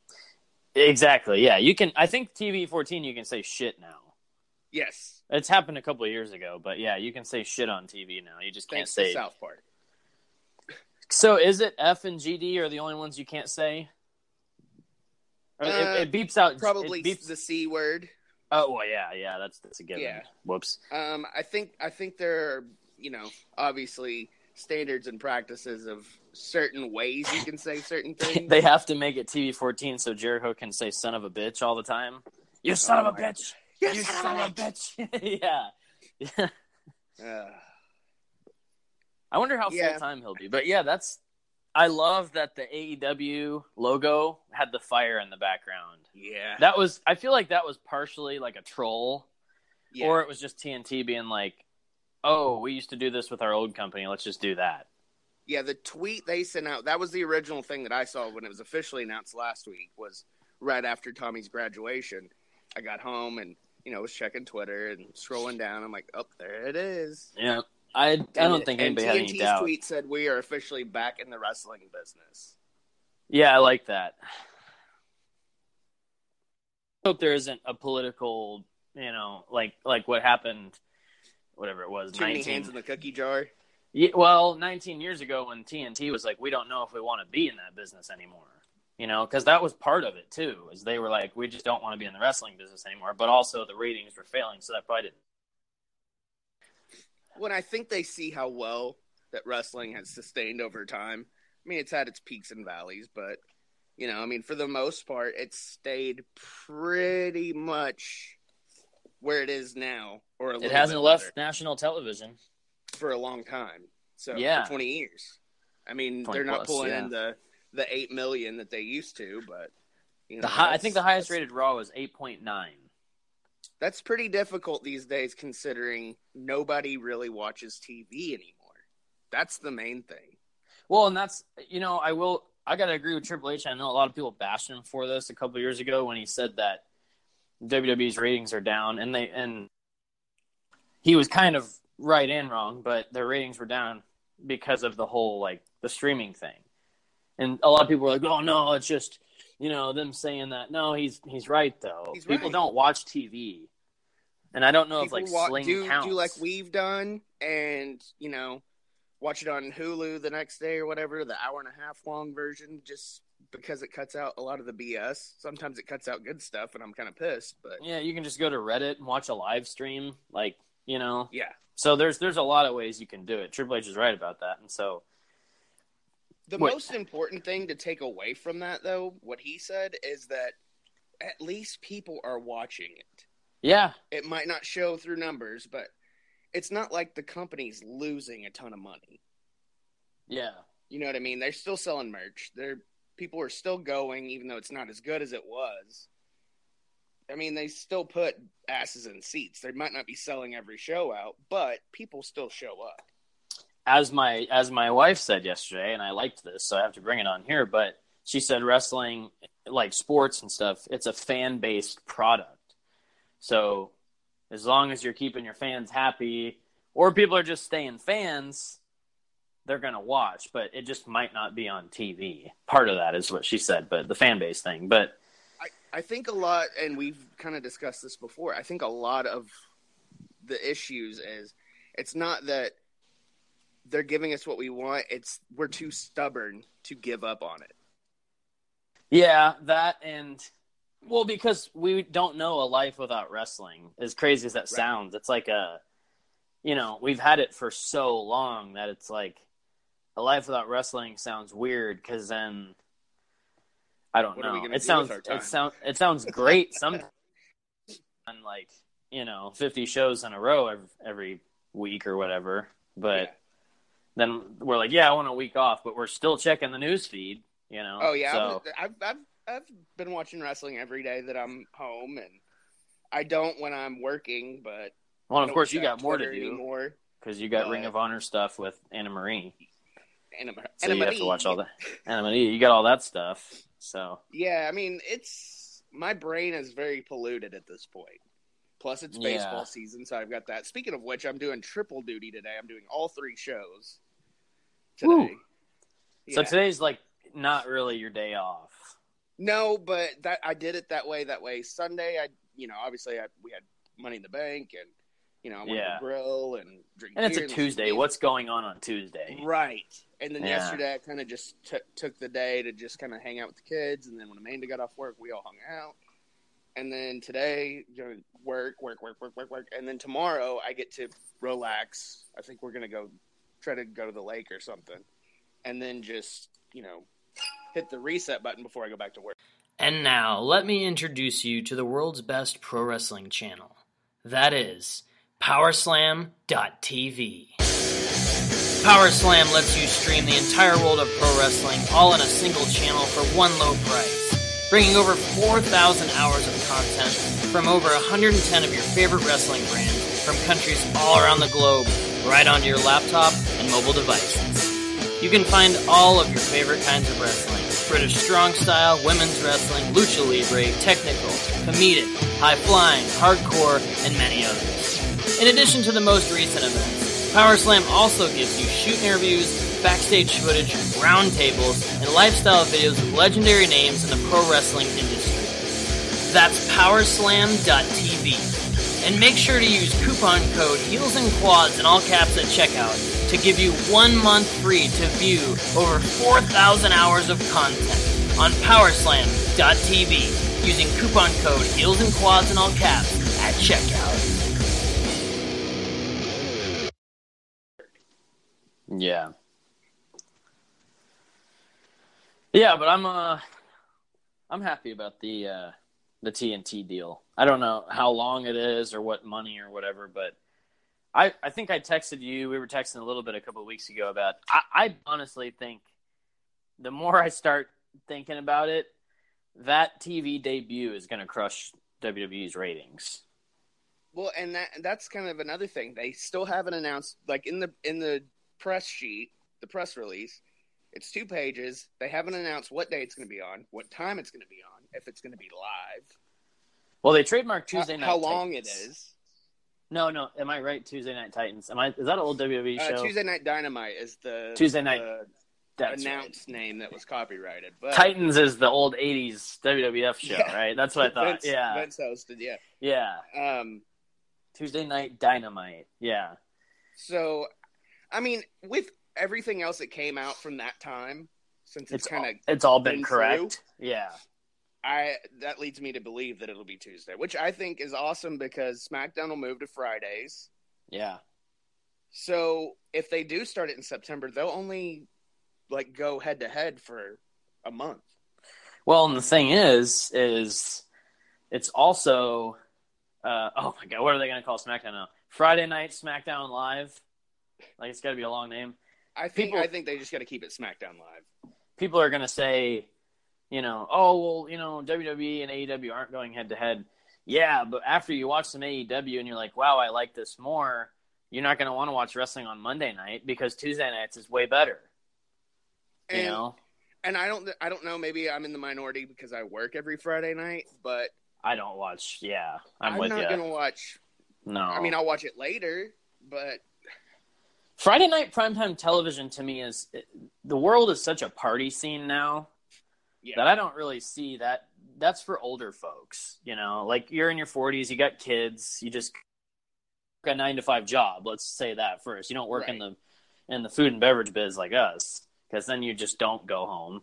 [0.74, 1.44] Exactly.
[1.44, 1.92] Yeah, you can.
[1.96, 4.09] I think TV fourteen you can say shit now.
[4.72, 7.86] Yes, It's happened a couple of years ago, but yeah, you can say shit on
[7.88, 8.38] TV now.
[8.40, 9.12] You just can't thanks say.
[9.12, 9.62] South Park.
[11.10, 13.88] So is it F and GD are the only ones you can't say?
[15.60, 15.66] Uh,
[15.98, 16.58] it, it beeps out.
[16.58, 18.08] Probably It beeps, the C word.
[18.52, 19.38] oh well, yeah, yeah.
[19.38, 20.02] That's that's a given.
[20.04, 20.20] Yeah.
[20.44, 20.78] Whoops.
[20.92, 22.64] Um, I think I think there are
[22.96, 28.48] you know obviously standards and practices of certain ways you can say certain things.
[28.48, 31.60] they have to make it TV fourteen so Jericho can say "son of a bitch"
[31.60, 32.20] all the time.
[32.62, 33.52] You son Oh of a my- bitch.
[33.80, 35.40] You You son son of a bitch.
[35.40, 36.46] yeah.
[37.24, 37.50] Uh,
[39.32, 39.90] I wonder how Yeah.
[39.92, 40.48] full time he'll be.
[40.48, 41.18] But yeah, that's.
[41.72, 46.00] I love that the AEW logo had the fire in the background.
[46.14, 47.00] yeah, That was.
[47.06, 49.28] I feel like that was partially like a troll,
[49.94, 50.06] yeah.
[50.06, 51.54] or it was just TNT being like,
[52.24, 54.06] "Oh, we used to do this with our old company.
[54.08, 54.88] Let's just do that."
[55.46, 58.44] Yeah, the tweet they sent out, that was the original thing that I saw when
[58.44, 60.24] it was officially announced last week was
[60.60, 62.28] right after Tommy's graduation.
[62.76, 65.82] I got home and, you know, was checking Twitter and scrolling down.
[65.82, 67.32] I'm like, oh, there it is.
[67.36, 67.60] Yeah,
[67.94, 68.10] I.
[68.12, 69.60] I don't And- think and anybody had any doubt.
[69.60, 72.54] tweet said, we are officially back in the wrestling business.
[73.28, 74.14] Yeah, I like that.
[77.04, 78.64] Hope there isn't a political,
[78.94, 80.78] you know, like like what happened,
[81.54, 82.52] whatever it was, Too many nineteen.
[82.54, 83.46] hands in the cookie jar.
[83.92, 87.26] Yeah, well, 19 years ago when TNT was like, we don't know if we want
[87.26, 88.46] to be in that business anymore.
[89.00, 90.68] You know, because that was part of it too.
[90.70, 93.14] Is they were like, we just don't want to be in the wrestling business anymore.
[93.16, 95.16] But also the ratings were failing, so that probably didn't.
[97.38, 98.98] When I think they see how well
[99.32, 101.24] that wrestling has sustained over time.
[101.64, 103.38] I mean, it's had its peaks and valleys, but
[103.96, 106.22] you know, I mean, for the most part, it's stayed
[106.66, 108.36] pretty much
[109.20, 112.36] where it is now, or It hasn't left better national television.
[112.96, 113.88] for a long time.
[114.16, 114.64] So Yeah.
[114.64, 115.38] for twenty years.
[115.88, 117.04] I mean, 20 they're not plus, pulling yeah.
[117.04, 117.36] in the
[117.72, 119.70] the eight million that they used to, but
[120.28, 122.40] you know, The high, I think the highest rated Raw was 8.9.
[123.80, 128.54] That's pretty difficult these days, considering nobody really watches TV anymore.
[129.32, 130.36] That's the main thing.
[130.88, 132.44] Well, and that's you know, I will.
[132.66, 133.66] I gotta agree with Triple H.
[133.66, 136.04] I know a lot of people bashed him for this a couple of years ago
[136.04, 136.84] when he said that
[137.64, 139.68] WWE's ratings are down, and they and
[141.00, 144.02] he was kind of right and wrong, but their ratings were down
[144.44, 146.58] because of the whole like the streaming thing.
[147.40, 149.18] And a lot of people were like, "Oh no, it's just
[149.58, 152.10] you know them saying that." No, he's he's right though.
[152.14, 152.52] He's people right.
[152.52, 153.62] don't watch TV,
[154.54, 156.06] and I don't know if like People wa- Sling do counts.
[156.06, 158.62] do like we've done, and you know,
[159.20, 162.34] watch it on Hulu the next day or whatever, the hour and a half long
[162.34, 165.32] version, just because it cuts out a lot of the BS.
[165.38, 167.56] Sometimes it cuts out good stuff, and I'm kind of pissed.
[167.62, 170.98] But Yeah, you can just go to Reddit and watch a live stream, like you
[170.98, 171.28] know.
[171.32, 173.50] yeah, So there's there's a lot of ways you can do it.
[173.52, 175.02] Triple H is right about that, and so
[176.50, 176.72] The Wait.
[176.72, 180.54] most important thing to take away from that, though, what he said is that
[181.20, 183.24] at least people are watching it.
[183.62, 185.86] yeah, It might not show through numbers, but
[186.52, 189.20] it's not like the company's losing a ton of money.
[190.26, 190.50] yeah,
[190.88, 191.38] You know what I mean?
[191.38, 192.50] They're still selling merch.
[192.56, 192.82] They're
[193.16, 196.08] people are still going, even though it's not as good as it was.
[197.30, 198.34] I mean, they still put
[198.68, 199.60] asses in seats.
[199.60, 203.02] They might not be selling every show out, but people still show up.
[203.90, 207.00] As my as my wife said yesterday, and I liked this, so I have to
[207.00, 207.66] bring it on here.
[207.66, 209.30] But she said wrestling,
[209.66, 212.56] like sports and stuff, it's a fan based product.
[213.40, 213.90] So
[214.50, 216.60] as long as you're keeping your fans happy,
[216.94, 218.78] or people are just staying fans,
[219.66, 220.50] they're gonna watch.
[220.52, 222.52] But it just might not be on TV.
[222.66, 224.86] Part of that is what she said, but the fan base thing.
[224.86, 225.18] But
[225.60, 228.54] I, I think a lot, and we've kind of discussed this before.
[228.54, 229.50] I think a lot of
[230.46, 231.54] the issues is
[231.94, 232.72] it's not that
[233.88, 237.72] they're giving us what we want; it's we're too stubborn to give up on it.
[239.10, 240.40] Yeah, that and
[241.02, 243.90] well, because we don't know a life without wrestling.
[243.98, 245.80] As crazy as that sounds, it's like a
[246.62, 249.36] you know, we've had it for so long that it's like
[250.16, 252.74] a life without wrestling sounds weird because then
[254.12, 254.64] I don't What know.
[254.72, 255.36] It sounds with our time?
[255.38, 257.04] it sounds it sounds great sometimes
[258.26, 258.68] on like
[259.10, 261.40] you know fifty shows in a row every, every
[261.72, 263.36] week or whatever, but.
[264.16, 267.06] Then we're like, yeah, I want a week off, but we're still checking the news
[267.06, 268.00] feed, you know.
[268.02, 269.16] Oh yeah, So- I've, I've
[269.48, 269.62] I've
[269.96, 272.30] been watching wrestling every day that I'm home, and
[273.10, 274.92] I don't when I'm working, but
[275.28, 276.90] Well, of course, you got more to do
[277.20, 279.54] because you got but- Ring of Honor stuff with Anna Marie.
[280.38, 281.68] And I'm, So and you I'm have to watch all that.
[282.06, 283.52] Anna Marie, you got all that stuff.
[283.78, 288.20] So Yeah, I mean, it's my brain is very polluted at this point.
[288.80, 289.64] Plus, it's baseball Yeah.
[289.64, 290.66] season, so I've got that.
[290.66, 292.56] Speaking of which, I'm doing triple duty today.
[292.58, 294.00] I'm doing all three shows
[294.96, 295.36] today.
[296.32, 296.98] so today's like
[297.34, 298.96] not really your day off.
[299.38, 301.24] No, but that I did it that way.
[301.24, 303.62] That way, Sunday, I you know, obviously, I, we had
[303.98, 304.88] Money in the Bank, and
[305.42, 305.94] you know, I went Yeah.
[305.94, 307.16] to grill and drink.
[307.16, 307.92] And it's a listen Tuesday.
[307.92, 309.40] What's going on on Tuesday?
[309.42, 309.82] right?
[310.20, 310.48] And then Yeah.
[310.50, 313.48] yesterday, I kind of just took took the day to just kind of hang out
[313.48, 315.96] with the kids, and then when Amanda got off work, we all hung out.
[316.80, 317.84] And then today,
[318.42, 321.08] work, work, work, work, work, work, and then tomorrow I get to
[321.42, 322.24] relax.
[322.38, 323.10] I think we're gonna go
[323.60, 324.96] try to go to the lake or something,
[325.66, 327.02] and then just you know
[327.74, 329.36] hit the reset button before I go back to work.
[329.78, 333.76] And now, let me introduce you to the world's best pro wrestling channel.
[334.24, 335.02] That is
[335.38, 336.30] Powerslam.tv.
[338.80, 343.02] Powerslam lets you stream the entire world of pro wrestling all in a single channel
[343.02, 344.19] for one low price,
[344.70, 347.10] bringing over 4,000 hours of content
[347.50, 351.88] from over 110 of your favorite wrestling brands from countries all around the globe
[352.24, 354.70] right onto your laptop and mobile devices.
[355.20, 357.60] You can find all of your favorite kinds of wrestling
[357.90, 361.30] British strong style, women's wrestling, lucha libre, technical,
[361.66, 362.06] comedic,
[362.38, 365.40] high flying, hardcore, and many others.
[365.40, 370.72] In addition to the most recent events, PowerSlam also gives you shoot interviews, backstage footage,
[371.00, 375.40] roundtables, and lifestyle videos with legendary names in the pro wrestling industry.
[376.32, 378.48] That's powerslam.tv.
[379.06, 382.94] And make sure to use coupon code Heels and Quads in all caps at checkout
[383.30, 385.40] to give you one month free to view
[385.76, 387.88] over 4,000 hours of content
[388.38, 394.10] on powerslam.tv using coupon code Heels and Quads in all caps at checkout.
[398.88, 399.32] Yeah.
[402.52, 403.38] Yeah, but I'm uh
[404.48, 405.70] I'm happy about the uh
[406.22, 407.22] the TNT deal.
[407.36, 410.36] I don't know how long it is or what money or whatever, but
[411.14, 412.50] I I think I texted you.
[412.50, 415.52] We were texting a little bit a couple of weeks ago about I, I honestly
[415.56, 415.80] think
[416.78, 417.68] the more I start
[418.08, 418.86] thinking about it,
[419.56, 421.72] that TV debut is going to crush
[422.02, 423.22] WWE's ratings.
[424.12, 425.94] Well, and that that's kind of another thing.
[425.94, 428.24] They still haven't announced like in the in the
[428.58, 429.30] press sheet,
[429.60, 430.40] the press release.
[430.92, 431.86] It's two pages.
[432.00, 434.48] They haven't announced what day it's going to be on, what time it's going to
[434.48, 436.04] be on, if it's going to be live,
[437.02, 438.06] Well, they trademarked Tuesday how, night.
[438.06, 438.88] how long it Titans.
[438.90, 439.14] is.
[439.92, 440.28] No, no.
[440.38, 440.84] Am I right?
[440.84, 441.68] Tuesday Night Titans.
[441.70, 441.88] Am I?
[441.88, 442.94] Is that an old WWE show?
[442.94, 445.26] Uh, Tuesday Night Dynamite is the Tuesday Night- the
[445.78, 446.12] That's right.
[446.14, 447.72] announced name that was copyrighted.
[447.80, 450.54] But Titans is the old '80s WWF show, Yeah.
[450.54, 450.76] right?
[450.76, 451.26] That's what I thought.
[451.42, 452.36] Vince, yeah, Vince hosted.
[452.38, 452.56] Yeah.
[452.80, 453.16] yeah.
[453.60, 453.82] Um.
[454.54, 455.86] Tuesday Night Dynamite.
[456.00, 456.34] Yeah,
[456.96, 457.46] So,
[458.12, 458.90] I mean, with
[459.20, 461.28] everything else that came out from that time,
[461.64, 463.62] since it's, it's kind of it's all been been correct.
[463.78, 464.08] Yeah,
[464.82, 468.38] I that leads me to believe that it'll be Tuesday, which I think is awesome
[468.38, 470.48] because SmackDown will move to Fridays.
[470.90, 471.18] yeah.
[472.12, 475.06] So if they do start it in September, they'll only
[475.70, 477.18] like go head to head for
[477.64, 478.02] a month.
[478.84, 480.82] Well, and the thing is, is
[481.50, 482.56] it's also,
[483.22, 485.08] uh, oh my god, what are they going to call SmackDown now?
[485.28, 486.92] Friday Night SmackDown Live.
[487.78, 488.74] Like it's got to be a long name.
[489.16, 491.52] I think People- I think they just got to keep it SmackDown Live.
[491.76, 492.86] people are going to say,
[493.50, 496.84] you know, oh, well, you know, WWE and AEW aren't going head to head.
[497.26, 500.90] Yeah, but after you watch some AEW and you're like, wow, I like this more,
[501.30, 504.28] you're not going to want to watch wrestling on Monday night because Tuesday nights is
[504.30, 504.78] way better.
[506.10, 506.54] You And know?
[507.04, 509.96] and I don't I don't know maybe I'm in the minority because I work every
[509.96, 511.10] Friday night, but
[511.42, 512.18] I don't watch.
[512.20, 513.28] Yeah, I'm, I'm, with not you.
[513.28, 513.98] gonna watch.
[514.44, 515.94] No, I mean, I'll watch it later,
[516.28, 516.58] but
[517.80, 519.86] Friday night primetime television to me is
[520.44, 522.48] the world is such a party scene now
[523.22, 524.68] yeah, that I don't really see that.
[524.98, 526.84] That's for older folks, you know.
[526.86, 529.14] Like you're in your 40s, you got kids, you just
[530.22, 531.26] work a nine to five job.
[531.26, 532.28] Let's say that first.
[532.28, 532.96] You don't work in the
[533.48, 537.00] in the food and beverage biz like us, because then you just don't go home.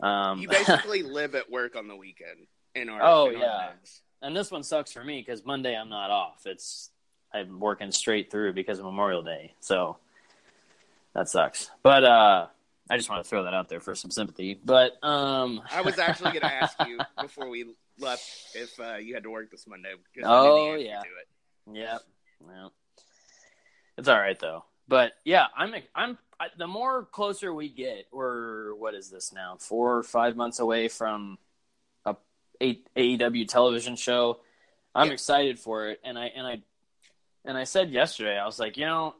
[0.00, 2.48] Um, you basically live at work on the weekend.
[2.74, 3.70] In our Oh, in our yeah.
[3.80, 4.00] biz.
[4.20, 6.42] and this one sucks for me because Monday I'm not off.
[6.44, 6.90] It's
[7.36, 9.96] I'm working straight through because of Memorial Day, so
[11.14, 11.70] that sucks.
[11.82, 12.46] But uh,
[12.88, 14.58] I just want to throw that out there for some sympathy.
[14.64, 17.66] But um, I was actually going to ask you before we
[17.98, 18.22] left
[18.54, 19.92] if uh, you had to work this Monday.
[20.14, 21.02] because Oh, yeah.
[21.72, 21.98] yeah,
[22.46, 22.68] yeah,
[23.98, 24.64] it's all right though.
[24.88, 29.56] But yeah, I'm I'm I, the more closer we get, we're what is this now?
[29.58, 31.38] Four or five months away from
[32.04, 32.14] a,
[32.60, 34.40] a AEW television show.
[34.94, 35.12] I'm Yeah.
[35.14, 36.62] excited for it, and I and I
[37.46, 39.14] and I said yesterday, I was like, you know,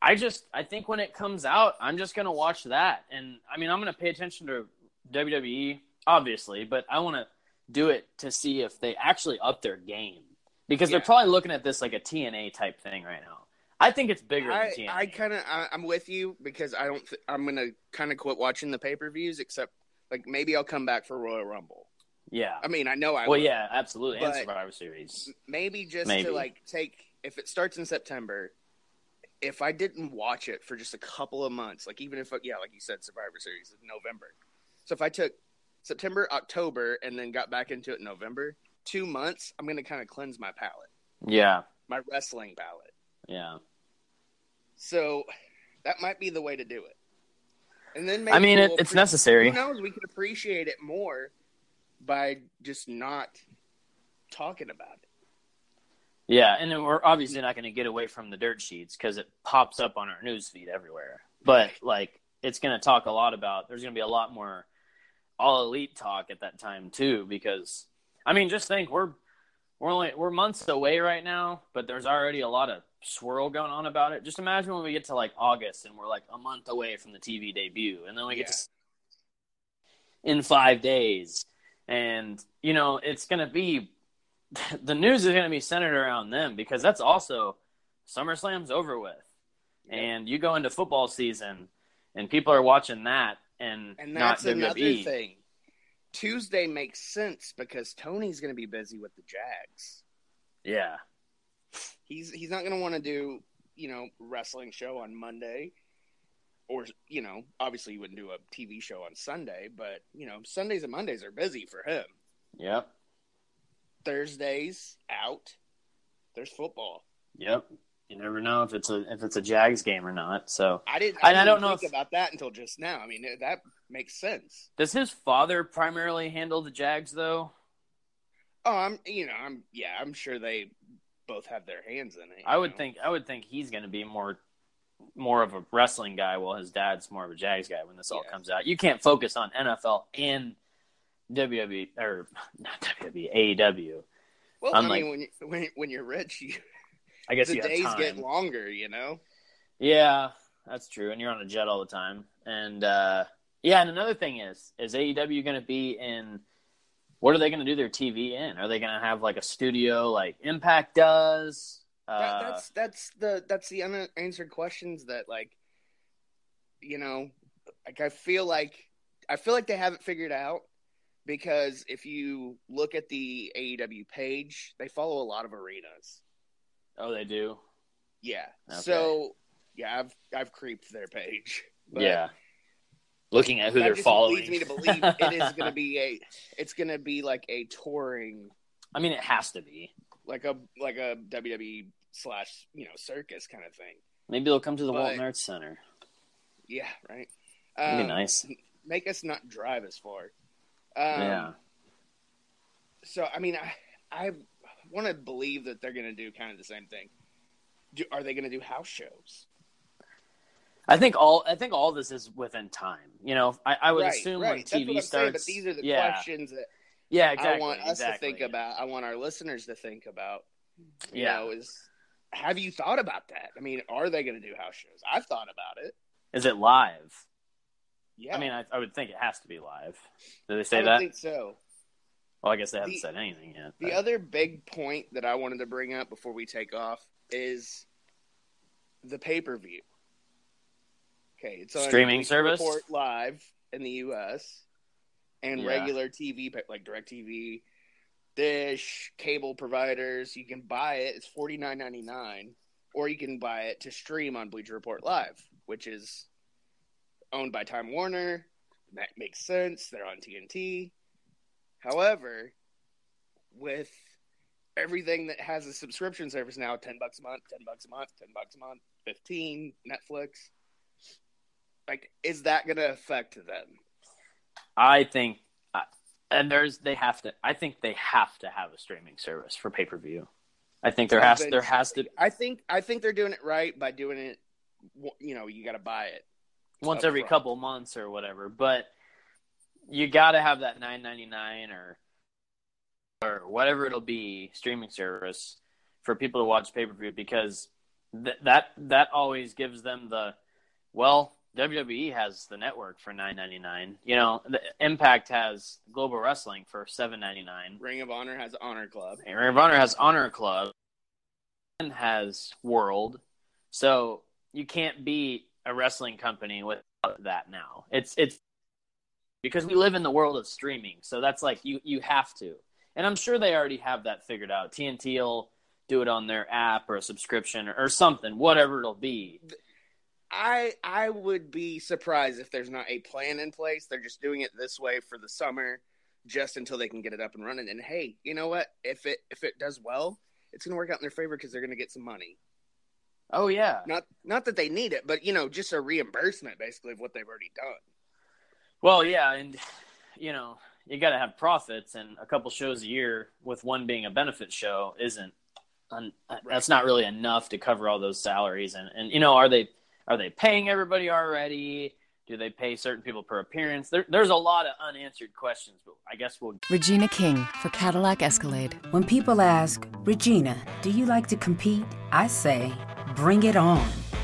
[0.00, 3.58] I just I think when it comes out, I'm just gonna watch that, and I
[3.58, 4.66] mean, I'm gonna pay attention to
[5.12, 7.26] WWE, obviously, but I want to
[7.70, 10.22] do it to see if they actually up their game
[10.68, 13.38] because they're probably looking at this like a TNA type thing right now.
[13.80, 14.90] I think it's bigger I, than TNA.
[14.90, 17.06] I kind of I'm with you because I don't.
[17.06, 19.72] Th- I'm gonna kind of quit watching the pay per views, except
[20.10, 21.86] like maybe I'll come back for Royal Rumble.
[22.34, 22.54] Yeah.
[22.62, 23.44] I mean, I know I well, will.
[23.44, 25.32] yeah, absolutely, and Survivor Series.
[25.46, 26.24] maybe just Maybe.
[26.24, 28.52] to like take if it starts in September.
[29.40, 32.56] If I didn't watch it for just a couple of months, like even if yeah,
[32.56, 34.34] like you said, Survivor Series is November.
[34.84, 35.32] So if I took
[35.82, 40.00] September, October, and then got back into it in November, two months, I'm gonna kind
[40.02, 40.90] of cleanse my palate,
[41.26, 42.94] Yeah, my wrestling palate.
[43.28, 43.58] yeah.
[44.76, 45.22] So
[45.84, 46.96] that might be the way to do it.
[47.96, 49.50] And then maybe I mean, it, we'll it's appre- necessary.
[49.50, 49.80] Who knows?
[49.80, 51.30] We could appreciate it more
[52.04, 53.28] by just not
[54.30, 55.08] talking about it.
[56.26, 59.18] Yeah, and then we're obviously not going to get away from the dirt sheets because
[59.18, 61.20] it pops up on our news feed everywhere.
[61.44, 63.68] But like, it's going to talk a lot about.
[63.68, 64.66] There's going to be a lot more
[65.38, 67.86] all elite talk at that time too, because
[68.24, 69.10] I mean, just think we're
[69.80, 73.70] we're only we're months away right now, but there's already a lot of swirl going
[73.70, 74.24] on about it.
[74.24, 77.12] Just imagine when we get to like August and we're like a month away from
[77.12, 78.52] the TV debut, and then we get Yeah.
[78.52, 78.58] to
[80.22, 81.44] in five days,
[81.88, 83.90] and you know it's going to be
[84.82, 87.56] the news is going to be centered around them because that's also
[88.08, 89.14] SummerSlam's over with,
[89.88, 91.68] and you go into football season,
[92.14, 95.36] and people are watching that and, And not that's another thing.
[96.12, 100.02] Tuesday makes sense because Tony's going to be busy with the Jags.
[100.62, 100.96] Yeah,
[102.04, 103.42] He's he's not going to want to do
[103.76, 105.72] you know wrestling show on Monday,
[106.68, 110.38] or you know obviously you wouldn't do a TV show on Sunday, but you know
[110.44, 112.04] Sundays and Mondays are busy for him.
[112.56, 112.88] yep,
[114.04, 115.54] Thursdays out.
[116.34, 117.04] There's football.
[117.36, 117.64] yep.
[118.08, 120.50] You never know if it's a if it's a Jags game or not.
[120.50, 121.24] So I didn't.
[121.24, 122.98] I I, didn't don't know if- about that until just now.
[123.00, 124.68] I mean, that makes sense.
[124.76, 127.52] does his father primarily handle the Jags though?
[128.66, 128.98] Oh, I'm.
[129.06, 129.62] You know, I'm.
[129.72, 130.70] Yeah, I'm sure they
[131.26, 132.44] both have their hands in it.
[132.46, 132.76] I would know?
[132.76, 134.38] think I would think he's going to be more
[135.14, 137.84] more of a wrestling guy, while his dad's more of a Jags guy.
[137.84, 138.30] When this all Yeah.
[138.30, 140.54] comes out, you can't focus on NFL and
[141.32, 142.28] WWE or
[142.58, 144.02] not WWE AEW.
[144.60, 146.54] Well, I mean, when you, when when you're rich, you,
[147.28, 148.70] I guess the you have days get longer.
[148.70, 149.20] You know.
[149.78, 150.30] Yeah,
[150.66, 151.10] that's true.
[151.10, 152.24] And you're on a jet all the time.
[152.46, 153.24] And uh,
[153.62, 156.40] yeah, and another thing is, is AEW going to be in?
[157.20, 158.58] What are they going to do their TV in?
[158.58, 161.80] Are they going to have like a studio like Impact does?
[162.06, 165.50] Uh, That, that's that's the that's the unanswered questions that like,
[166.80, 167.30] you know,
[167.86, 168.74] like I feel like
[169.28, 170.60] I feel like they haven't figured out
[171.26, 176.20] because if you look at the AEW page, they follow a lot of arenas.
[176.98, 177.58] oh, they do.
[178.20, 178.46] Yeah.
[178.70, 178.80] Okay.
[178.80, 179.36] So
[179.74, 181.64] yeah, I've I've creeped their page.
[181.90, 182.28] Yeah.
[183.32, 186.20] Looking at who they're following, leads me to believe it is going to be a
[186.56, 188.50] it's going to be like a touring
[188.94, 189.92] I mean, it has to be.
[190.26, 193.94] Like a like a WWE slash you know circus kind of thing.
[194.28, 195.78] Maybe they'll come to the But- Walton Arts Center.
[196.66, 197.28] Yeah, right.
[197.76, 198.46] That'd be Um, nice.
[198.86, 200.22] Make us not drive as far.
[200.96, 201.52] Um, yeah.
[203.04, 203.72] So I mean, I
[204.10, 204.30] I
[204.90, 207.08] want to believe that they're going to do kind of the same thing.
[207.92, 209.46] Do, are they going to do house shows?
[210.86, 212.98] I think all I think all this is within time.
[213.22, 214.50] You know, I, I would right, assume right.
[214.50, 215.10] when That's TV I'm starts.
[215.10, 216.66] saying, but these are the yeah, questions that
[217.10, 217.62] yeah, exactly.
[217.62, 218.32] I want us exactly.
[218.32, 218.78] to think about.
[218.80, 220.44] I want our listeners to think about.
[221.12, 221.36] You Yeah.
[221.36, 221.76] know, is
[222.32, 223.50] have you thought about that?
[223.56, 225.00] I mean, are they going to do house shows?
[225.10, 225.94] I've thought about it.
[226.32, 227.14] Is it live?
[228.16, 229.96] Yeah, I mean, I, I would think it has to be live.
[230.48, 230.94] Did they I say would that?
[230.94, 231.56] I think so.
[232.42, 233.72] Well, I guess they haven't The- said anything yet.
[233.80, 237.86] The other big point that I wanted to bring up before we take off is
[239.02, 239.80] the pay per view.
[241.38, 242.60] Okay, it's on Streaming service?
[242.60, 243.42] Report live
[243.72, 244.63] in the U.S.
[245.44, 245.66] and Yeah.
[245.66, 247.62] regular TV like Directv,
[248.34, 250.34] Dish, cable providers.
[250.36, 251.16] You can buy it.
[251.16, 252.56] It's forty nine ninety nine,
[252.94, 256.26] or you can buy it to stream on Bleacher Report Live, which is
[257.32, 258.46] owned by Time Warner.
[258.94, 259.88] That makes sense.
[259.88, 260.90] They're on TNT.
[261.78, 262.52] However,
[263.56, 263.92] with
[264.76, 268.10] everything that has a subscription service now 10 bucks a month 10 bucks a month
[268.18, 270.50] 10 bucks a month 15 netflix
[271.86, 273.66] like is that going to affect them
[274.76, 275.38] I think,
[275.72, 275.80] uh,
[276.30, 277.32] and there's they have to.
[277.42, 280.28] I think they have to have a streaming service for pay per view.
[280.82, 283.76] I think there has there has to i think i think they're doing it right
[283.78, 284.38] by doing it
[285.18, 286.26] you know you got to buy it
[286.84, 287.30] once every front.
[287.30, 288.48] couple months or whatever.
[288.48, 288.86] But
[289.88, 291.98] you got to have that nine ninety nine or
[293.22, 295.56] or whatever it'll be streaming service
[296.02, 297.68] for people to watch pay per view because
[298.12, 300.34] th- that that always gives them the
[300.92, 303.96] well WWE has the network for nine ninety nine.
[304.04, 307.78] You know, the Impact has Global Wrestling for seven ninety nine.
[307.80, 310.70] ring of honor has honor club And Ring of Honor has Honor Club
[311.78, 313.20] and has World.
[313.70, 317.84] So you can't be a wrestling company without that now.
[317.90, 318.38] It's it's
[319.42, 320.96] because we live in the world of streaming.
[321.02, 322.54] So that's like you you have to.
[322.96, 324.72] And I'm sure they already have that figured out.
[324.72, 325.50] TNT will
[325.88, 329.40] do it on their app or a subscription or, or something, whatever it'll be.
[330.34, 333.86] I I would be surprised if there's not a plan in place.
[333.86, 335.80] They're just doing it this way for the summer,
[336.26, 337.68] just until they can get it up and running.
[337.68, 338.66] And hey, you know what?
[338.82, 340.18] If it if it does well,
[340.52, 342.36] it's going to work out in their favor because they're going to get some money.
[343.32, 343.80] Oh yeah.
[343.86, 347.14] Not not that they need it, but you know, just a reimbursement basically of what
[347.14, 347.74] they've already done.
[348.82, 349.56] Well, yeah, and
[350.18, 353.86] you know, you got to have profits, and a couple shows a year, with one
[353.86, 355.32] being a benefit show, isn't.
[355.90, 356.12] Un-
[356.46, 359.70] That's not really enough to cover all those salaries, and and you know, are they
[360.06, 361.94] are they paying everybody already?
[362.26, 363.90] Do they pay certain people per appearance?
[363.90, 366.58] There, there's a lot of unanswered questions, but I guess we'll.
[366.70, 368.78] Regina King for Cadillac Escalade.
[368.92, 371.84] When people ask, Regina, do you like to compete?
[372.12, 372.72] I say,
[373.14, 374.03] bring it on.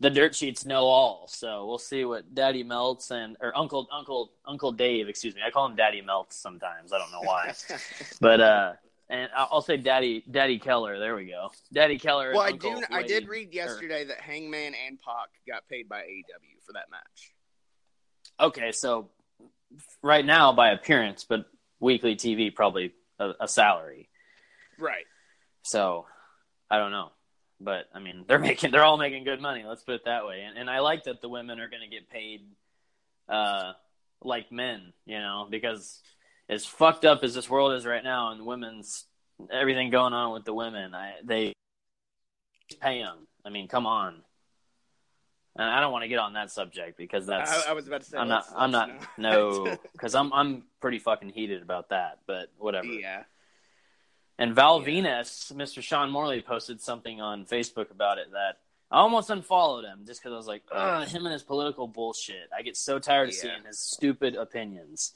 [0.00, 4.32] the dirt sheets know all so we'll see what daddy melts and or uncle uncle
[4.46, 7.52] uncle dave excuse me i call him daddy melts sometimes i don't know why
[8.20, 8.72] but uh
[9.10, 12.86] and I'll say daddy daddy keller there we go daddy keller Well, I Uncle do.
[12.92, 16.90] I did read or- yesterday that Hangman and Pac got paid by AEW for that
[16.90, 17.32] match.
[18.38, 19.10] okay so
[20.02, 21.44] right now by appearance but
[21.80, 24.08] weekly tv probably a, a salary
[24.78, 25.04] Right.
[25.62, 26.06] So
[26.70, 27.10] I don't know.
[27.60, 30.42] But I mean they're making they're all making good money, let's put it that way.
[30.42, 32.42] And and I like that the women are gonna get paid
[33.28, 33.72] uh
[34.22, 36.00] like men, you know, because
[36.48, 39.04] as fucked up as this world is right now and women's
[39.50, 41.54] everything going on with the women, I they
[42.80, 43.26] pay them.
[43.44, 44.22] I mean, come on.
[45.56, 48.02] And I don't want to get on that subject because that's I, I was about
[48.02, 48.18] to say.
[48.18, 48.46] I'm not.
[48.54, 52.86] I'm not no because I'm I'm pretty fucking heated about that, but whatever.
[52.86, 53.24] yeah.
[54.40, 55.82] And Val Venis, Mr.
[55.82, 58.56] Sean Morley, posted something on Facebook about it that
[58.90, 62.48] I almost unfollowed him just because I was like, Ugh, him and his political bullshit.
[62.56, 63.40] I get so tired of Yeah.
[63.42, 65.12] seeing his stupid opinions.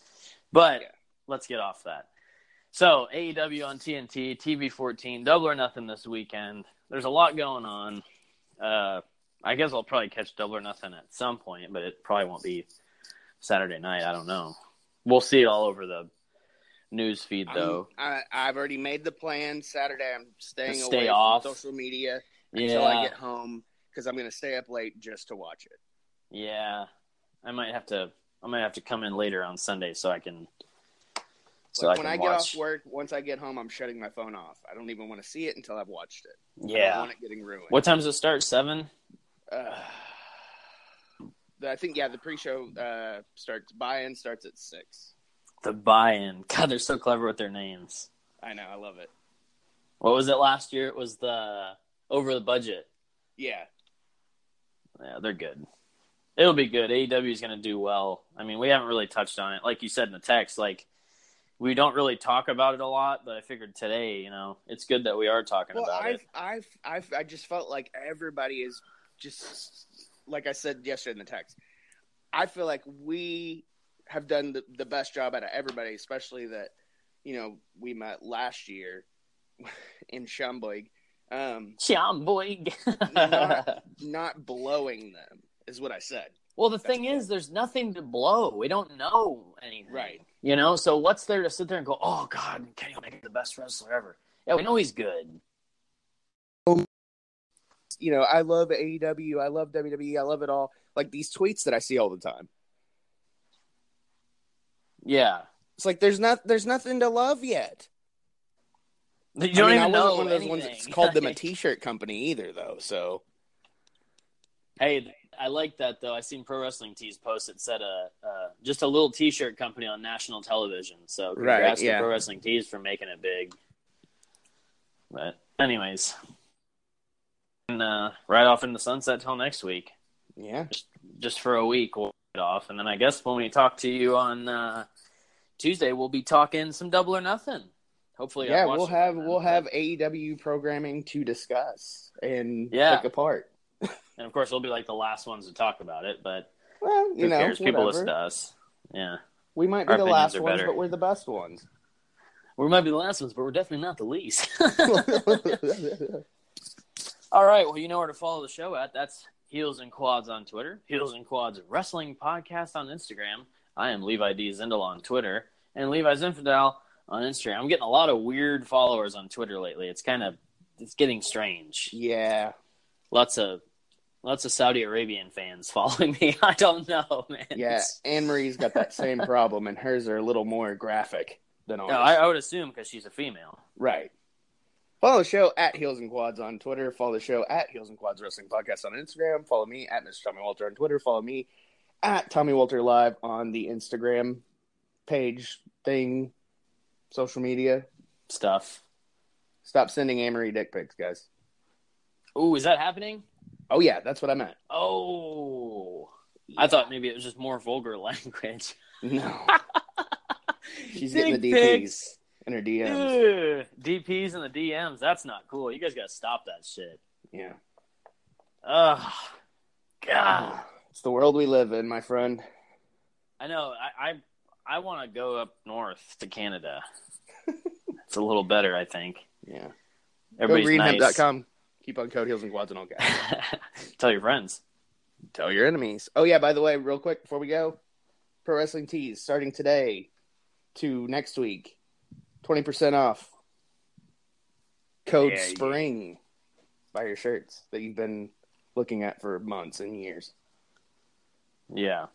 [0.53, 0.89] But Yeah.
[1.27, 2.09] let's get off that.
[2.71, 6.67] So AEW on TNT, TV 14, Double or Nothing this weekend.
[6.91, 8.03] There's a lot going on.
[8.61, 9.01] Uh,
[9.43, 12.43] I guess I'll probably catch Double or Nothing at some point, but it probably won't
[12.43, 12.67] be
[13.41, 14.03] Saturday night.
[14.05, 14.55] I don't know.
[15.07, 16.11] We'll see it all over the
[16.95, 17.89] news feed, though.
[17.99, 19.63] I'm, I, I've already made the plan.
[19.63, 21.43] Saturday, I'm staying stay away off.
[21.43, 22.21] from social media
[22.53, 25.79] until I get home because I'm going to stay up late just to watch it.
[26.31, 26.85] Yeah,
[27.45, 28.11] I might have to.
[28.43, 30.47] I might have to come in later on Sunday so I can
[31.73, 32.55] So like I when I get watch.
[32.55, 34.59] off work, once I get home, I'm shutting my phone off.
[34.71, 36.33] I don't even want to see it until I've watched it.
[36.59, 36.99] I don't Yeah.
[36.99, 37.67] want it getting ruined.
[37.71, 38.43] What time does it start?
[38.43, 38.91] Seven.
[39.51, 39.71] Uh,
[41.67, 43.73] I think yeah, the pre-show uh, starts.
[43.73, 45.14] Buy-in starts at six.
[45.65, 46.45] The buy-in.
[46.55, 48.09] God, they're so clever with their names.
[48.43, 49.11] I know, I love it.
[49.99, 50.87] What was it last year?
[50.89, 51.71] It was the
[52.11, 52.87] over the budget.
[53.37, 53.65] Yeah,
[55.01, 55.67] Yeah, they're good.
[56.37, 56.91] It'll be good.
[56.91, 58.25] AEW is going to do well.
[58.37, 60.59] I mean, we haven't really touched on it, like you said in the text.
[60.59, 60.87] Like
[61.59, 64.85] we don't really talk about it a lot, but I figured today, you know, it's
[64.85, 66.21] good that we are talking well, about I've, it.
[66.35, 68.83] I've, I've, I just felt like everybody is
[69.19, 69.87] just
[70.27, 71.57] like I said yesterday in the text.
[72.33, 73.65] I feel like we
[74.07, 76.69] have done the, the best job out of everybody, especially that
[77.25, 79.05] you know we met last year
[80.09, 80.89] in Schaumburg.
[81.33, 82.25] Um, Sean
[83.15, 86.27] not, not blowing them is what I said.
[86.57, 88.55] well, the thing is, there's nothing to blow.
[88.55, 90.21] We don't know anything, Right.
[90.43, 93.31] You know, so what's there to sit there and go, "Oh God, Kenny Omega's the
[93.31, 94.19] best wrestler ever"?
[94.47, 95.41] Yeah, we know he's good.
[98.01, 100.71] You know, I love AEW, I love WWE, I love it all.
[100.97, 102.49] Like these tweets that I see all the time.
[105.05, 105.43] Yeah,
[105.77, 107.89] It's like there's not there's nothing to love yet.
[109.35, 111.81] you don't mean, even I know one of those ones that's called them a T-shirt
[111.81, 112.77] company either, though.
[112.79, 113.23] So
[114.81, 116.15] Hey, I like that though.
[116.15, 119.87] I seen Pro Wrestling Tees post it said a uh, just a little T-shirt company
[119.87, 120.97] on national television.
[121.07, 121.97] So Right, congrats yeah.
[121.97, 123.55] to Pro Wrestling Tees for making it big.
[125.11, 126.15] But anyways,
[127.69, 129.91] and uh, right off in the sunset till next week.
[130.37, 130.67] yeah,
[131.21, 133.89] Just for a week, we'll get off, and then I guess when we talk to
[133.89, 134.85] you on uh,
[135.59, 137.63] Tuesday, we'll be talking some Double or Nothing.
[138.17, 142.97] Hopefully, yeah, we'll have we'll have AEW programming to discuss and Yeah.
[142.97, 143.51] pick apart.
[143.81, 146.23] and of course, we'll be like the last ones to talk about it.
[146.23, 147.59] But Well, you know, cares?
[147.59, 148.53] People listen to us.
[148.93, 149.17] Yeah.
[149.57, 150.67] We might be Our the last ones, better.
[150.67, 151.67] but we're the best ones.
[152.57, 154.49] We might be the last ones, but we're definitely not the least.
[157.33, 157.67] All right.
[157.67, 158.95] Well, you know where to follow the show at.
[158.95, 163.47] That's Heels and Quads on Twitter, Heels and Quads Wrestling Podcast on Instagram.
[163.77, 164.51] I am Levi D.
[164.51, 167.59] Zindel on Twitter, and Levi Infidel on Instagram.
[167.59, 169.89] I'm getting a lot of weird followers on Twitter lately.
[169.89, 170.37] It's kind of
[170.79, 171.91] it's getting strange.
[171.93, 172.53] yeah,
[173.11, 173.61] Lots of
[174.23, 176.37] lots of Saudi Arabian fans following me.
[176.43, 177.47] I don't know, man.
[177.51, 177.83] yeah.
[178.05, 181.91] Anne Marie's got that same problem, and hers are a little more graphic than ours.
[181.91, 183.59] No, I, I would assume because she's a female.
[183.79, 184.11] Right.
[185.01, 186.91] Follow the show at Heels and Quads on Twitter.
[186.91, 189.47] Follow the show at Heels and Quads Wrestling Podcast on Instagram.
[189.47, 190.25] Follow me at Mr.
[190.25, 190.99] Tommy Walter on Twitter.
[190.99, 191.47] Follow me
[192.03, 194.39] at Tommy Walter Live on the Instagram
[195.07, 196.33] page thing,
[197.11, 197.87] social media.
[198.29, 198.83] Stuff.
[199.63, 201.27] Stop sending Amory dick pics, guys.
[202.39, 203.23] Ooh, is that happening?
[203.71, 204.55] Oh yeah, that's what I meant.
[204.69, 206.11] Oh,
[206.59, 208.75] I thought maybe it was just more vulgar language.
[209.03, 209.35] No,
[210.93, 212.19] she's Dick getting the DPs pics.
[212.47, 213.61] in her DMs.
[213.61, 214.99] Ugh, DPs and the DMs.
[214.99, 215.71] That's not cool.
[215.73, 217.01] You guys gotta stop that shit.
[217.33, 217.53] Yeah,
[218.67, 219.13] Ugh,
[220.07, 220.61] God.
[220.95, 222.41] It's the world we live in, my friend.
[223.41, 223.73] I know.
[223.99, 226.85] I I, I want to go up north to Canada.
[227.49, 229.17] it's a little better, I think.
[229.45, 229.67] Yeah,
[230.39, 231.43] Everybody's go nice.
[231.85, 233.11] Keep on code Heels and Quads and all guys.
[233.99, 234.61] Tell your friends.
[235.33, 236.09] Tell your enemies.
[236.15, 237.77] Oh yeah, by the way, real quick before we go,
[238.45, 240.11] Pro Wrestling Tees starting today
[240.77, 241.77] to next week,
[242.45, 243.29] twenty percent off.
[245.07, 245.55] Code Yeah, yeah.
[245.57, 246.19] Spring.
[246.93, 248.29] Buy your shirts that you've been
[248.77, 250.33] looking at for months and years.
[251.75, 252.07] Yeah.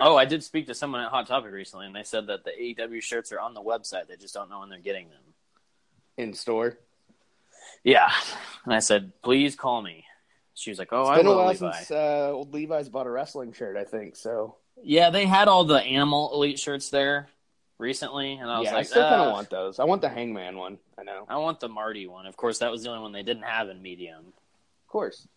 [0.00, 2.50] Oh, I did speak to someone at Hot Topic recently, and they said that the
[2.50, 4.06] AEW shirts are on the website.
[4.08, 5.22] They just don't know when they're getting them.
[6.18, 6.76] In store.
[7.84, 8.10] Yeah.
[8.64, 10.04] And I said, please call me.
[10.54, 11.72] She was like, oh, It's I been a while Levi.
[11.72, 14.16] since uh, old Levi's bought a wrestling shirt, I think.
[14.16, 17.28] So Yeah, they had all the Animal Elite shirts there
[17.78, 19.78] recently, and I was yeah, like, I still kind "Uh, of want those.
[19.78, 20.78] I want the Hangman one.
[20.98, 22.26] I know, I want the Marty one.
[22.26, 24.18] Of course, that was the only one they didn't have in medium.
[24.26, 25.28] Of course.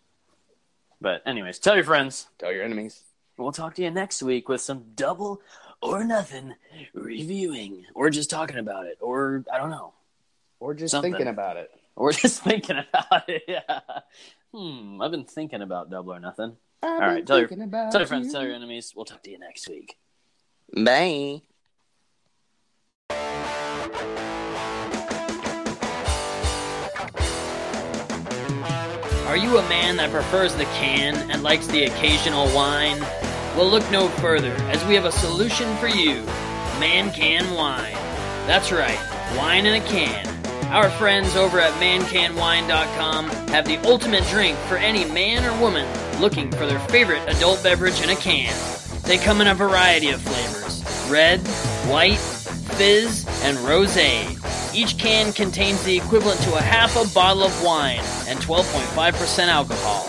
[1.00, 2.26] But anyways, tell your friends.
[2.38, 3.02] Tell your enemies.
[3.38, 5.40] We'll talk to you next week with some double
[5.80, 6.54] or nothing
[6.94, 9.94] reviewing, or just talking about it, or I don't know,
[10.60, 11.12] Or just Something.
[11.12, 11.70] thinking about it.
[11.96, 13.42] or just thinking about it.
[13.48, 13.80] Yeah.
[14.54, 15.00] Hmm.
[15.02, 16.56] I've been thinking about double or nothing.
[16.82, 18.92] All right, tell your- Tell your friends, tell your enemies.
[18.94, 19.96] We'll talk to you next week.
[20.74, 21.42] Bye.
[29.32, 33.00] Are you a man that prefers the can and likes the occasional wine?
[33.56, 36.22] Well, look no further, as we have a solution for you
[36.78, 37.94] Man Can Wine.
[38.46, 38.98] That's right,
[39.34, 40.26] wine in a can.
[40.66, 45.88] Our friends over at mancanwine.com have the ultimate drink for any man or woman
[46.20, 48.54] looking for their favorite adult beverage in a can.
[49.04, 51.40] They come in a variety of flavors red,
[51.88, 53.96] white, Fizz, and Rose.
[54.74, 60.08] Each can contains the equivalent to a half a bottle of wine and 12.5% alcohol.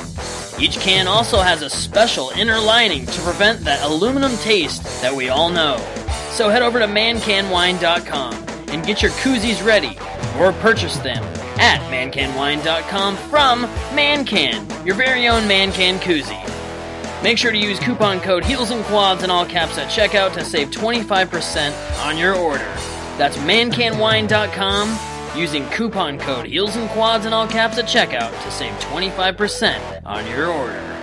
[0.60, 5.28] Each can also has a special inner lining to prevent that aluminum taste that we
[5.28, 5.78] all know.
[6.32, 8.34] So head over to mancanwine.com
[8.70, 9.98] and get your koozies ready
[10.40, 11.24] or purchase them
[11.60, 13.64] at mancanwine.com from
[13.96, 16.42] Mancan, your very own Mancan koozie.
[17.22, 20.46] Make sure to use coupon code HEELS and Quads in all caps at checkout to
[20.46, 22.93] save 25% on your order.
[23.18, 28.74] That's mancanwine.com using coupon code HEELS and Quads in all caps at checkout to save
[28.82, 31.03] 25% on your order.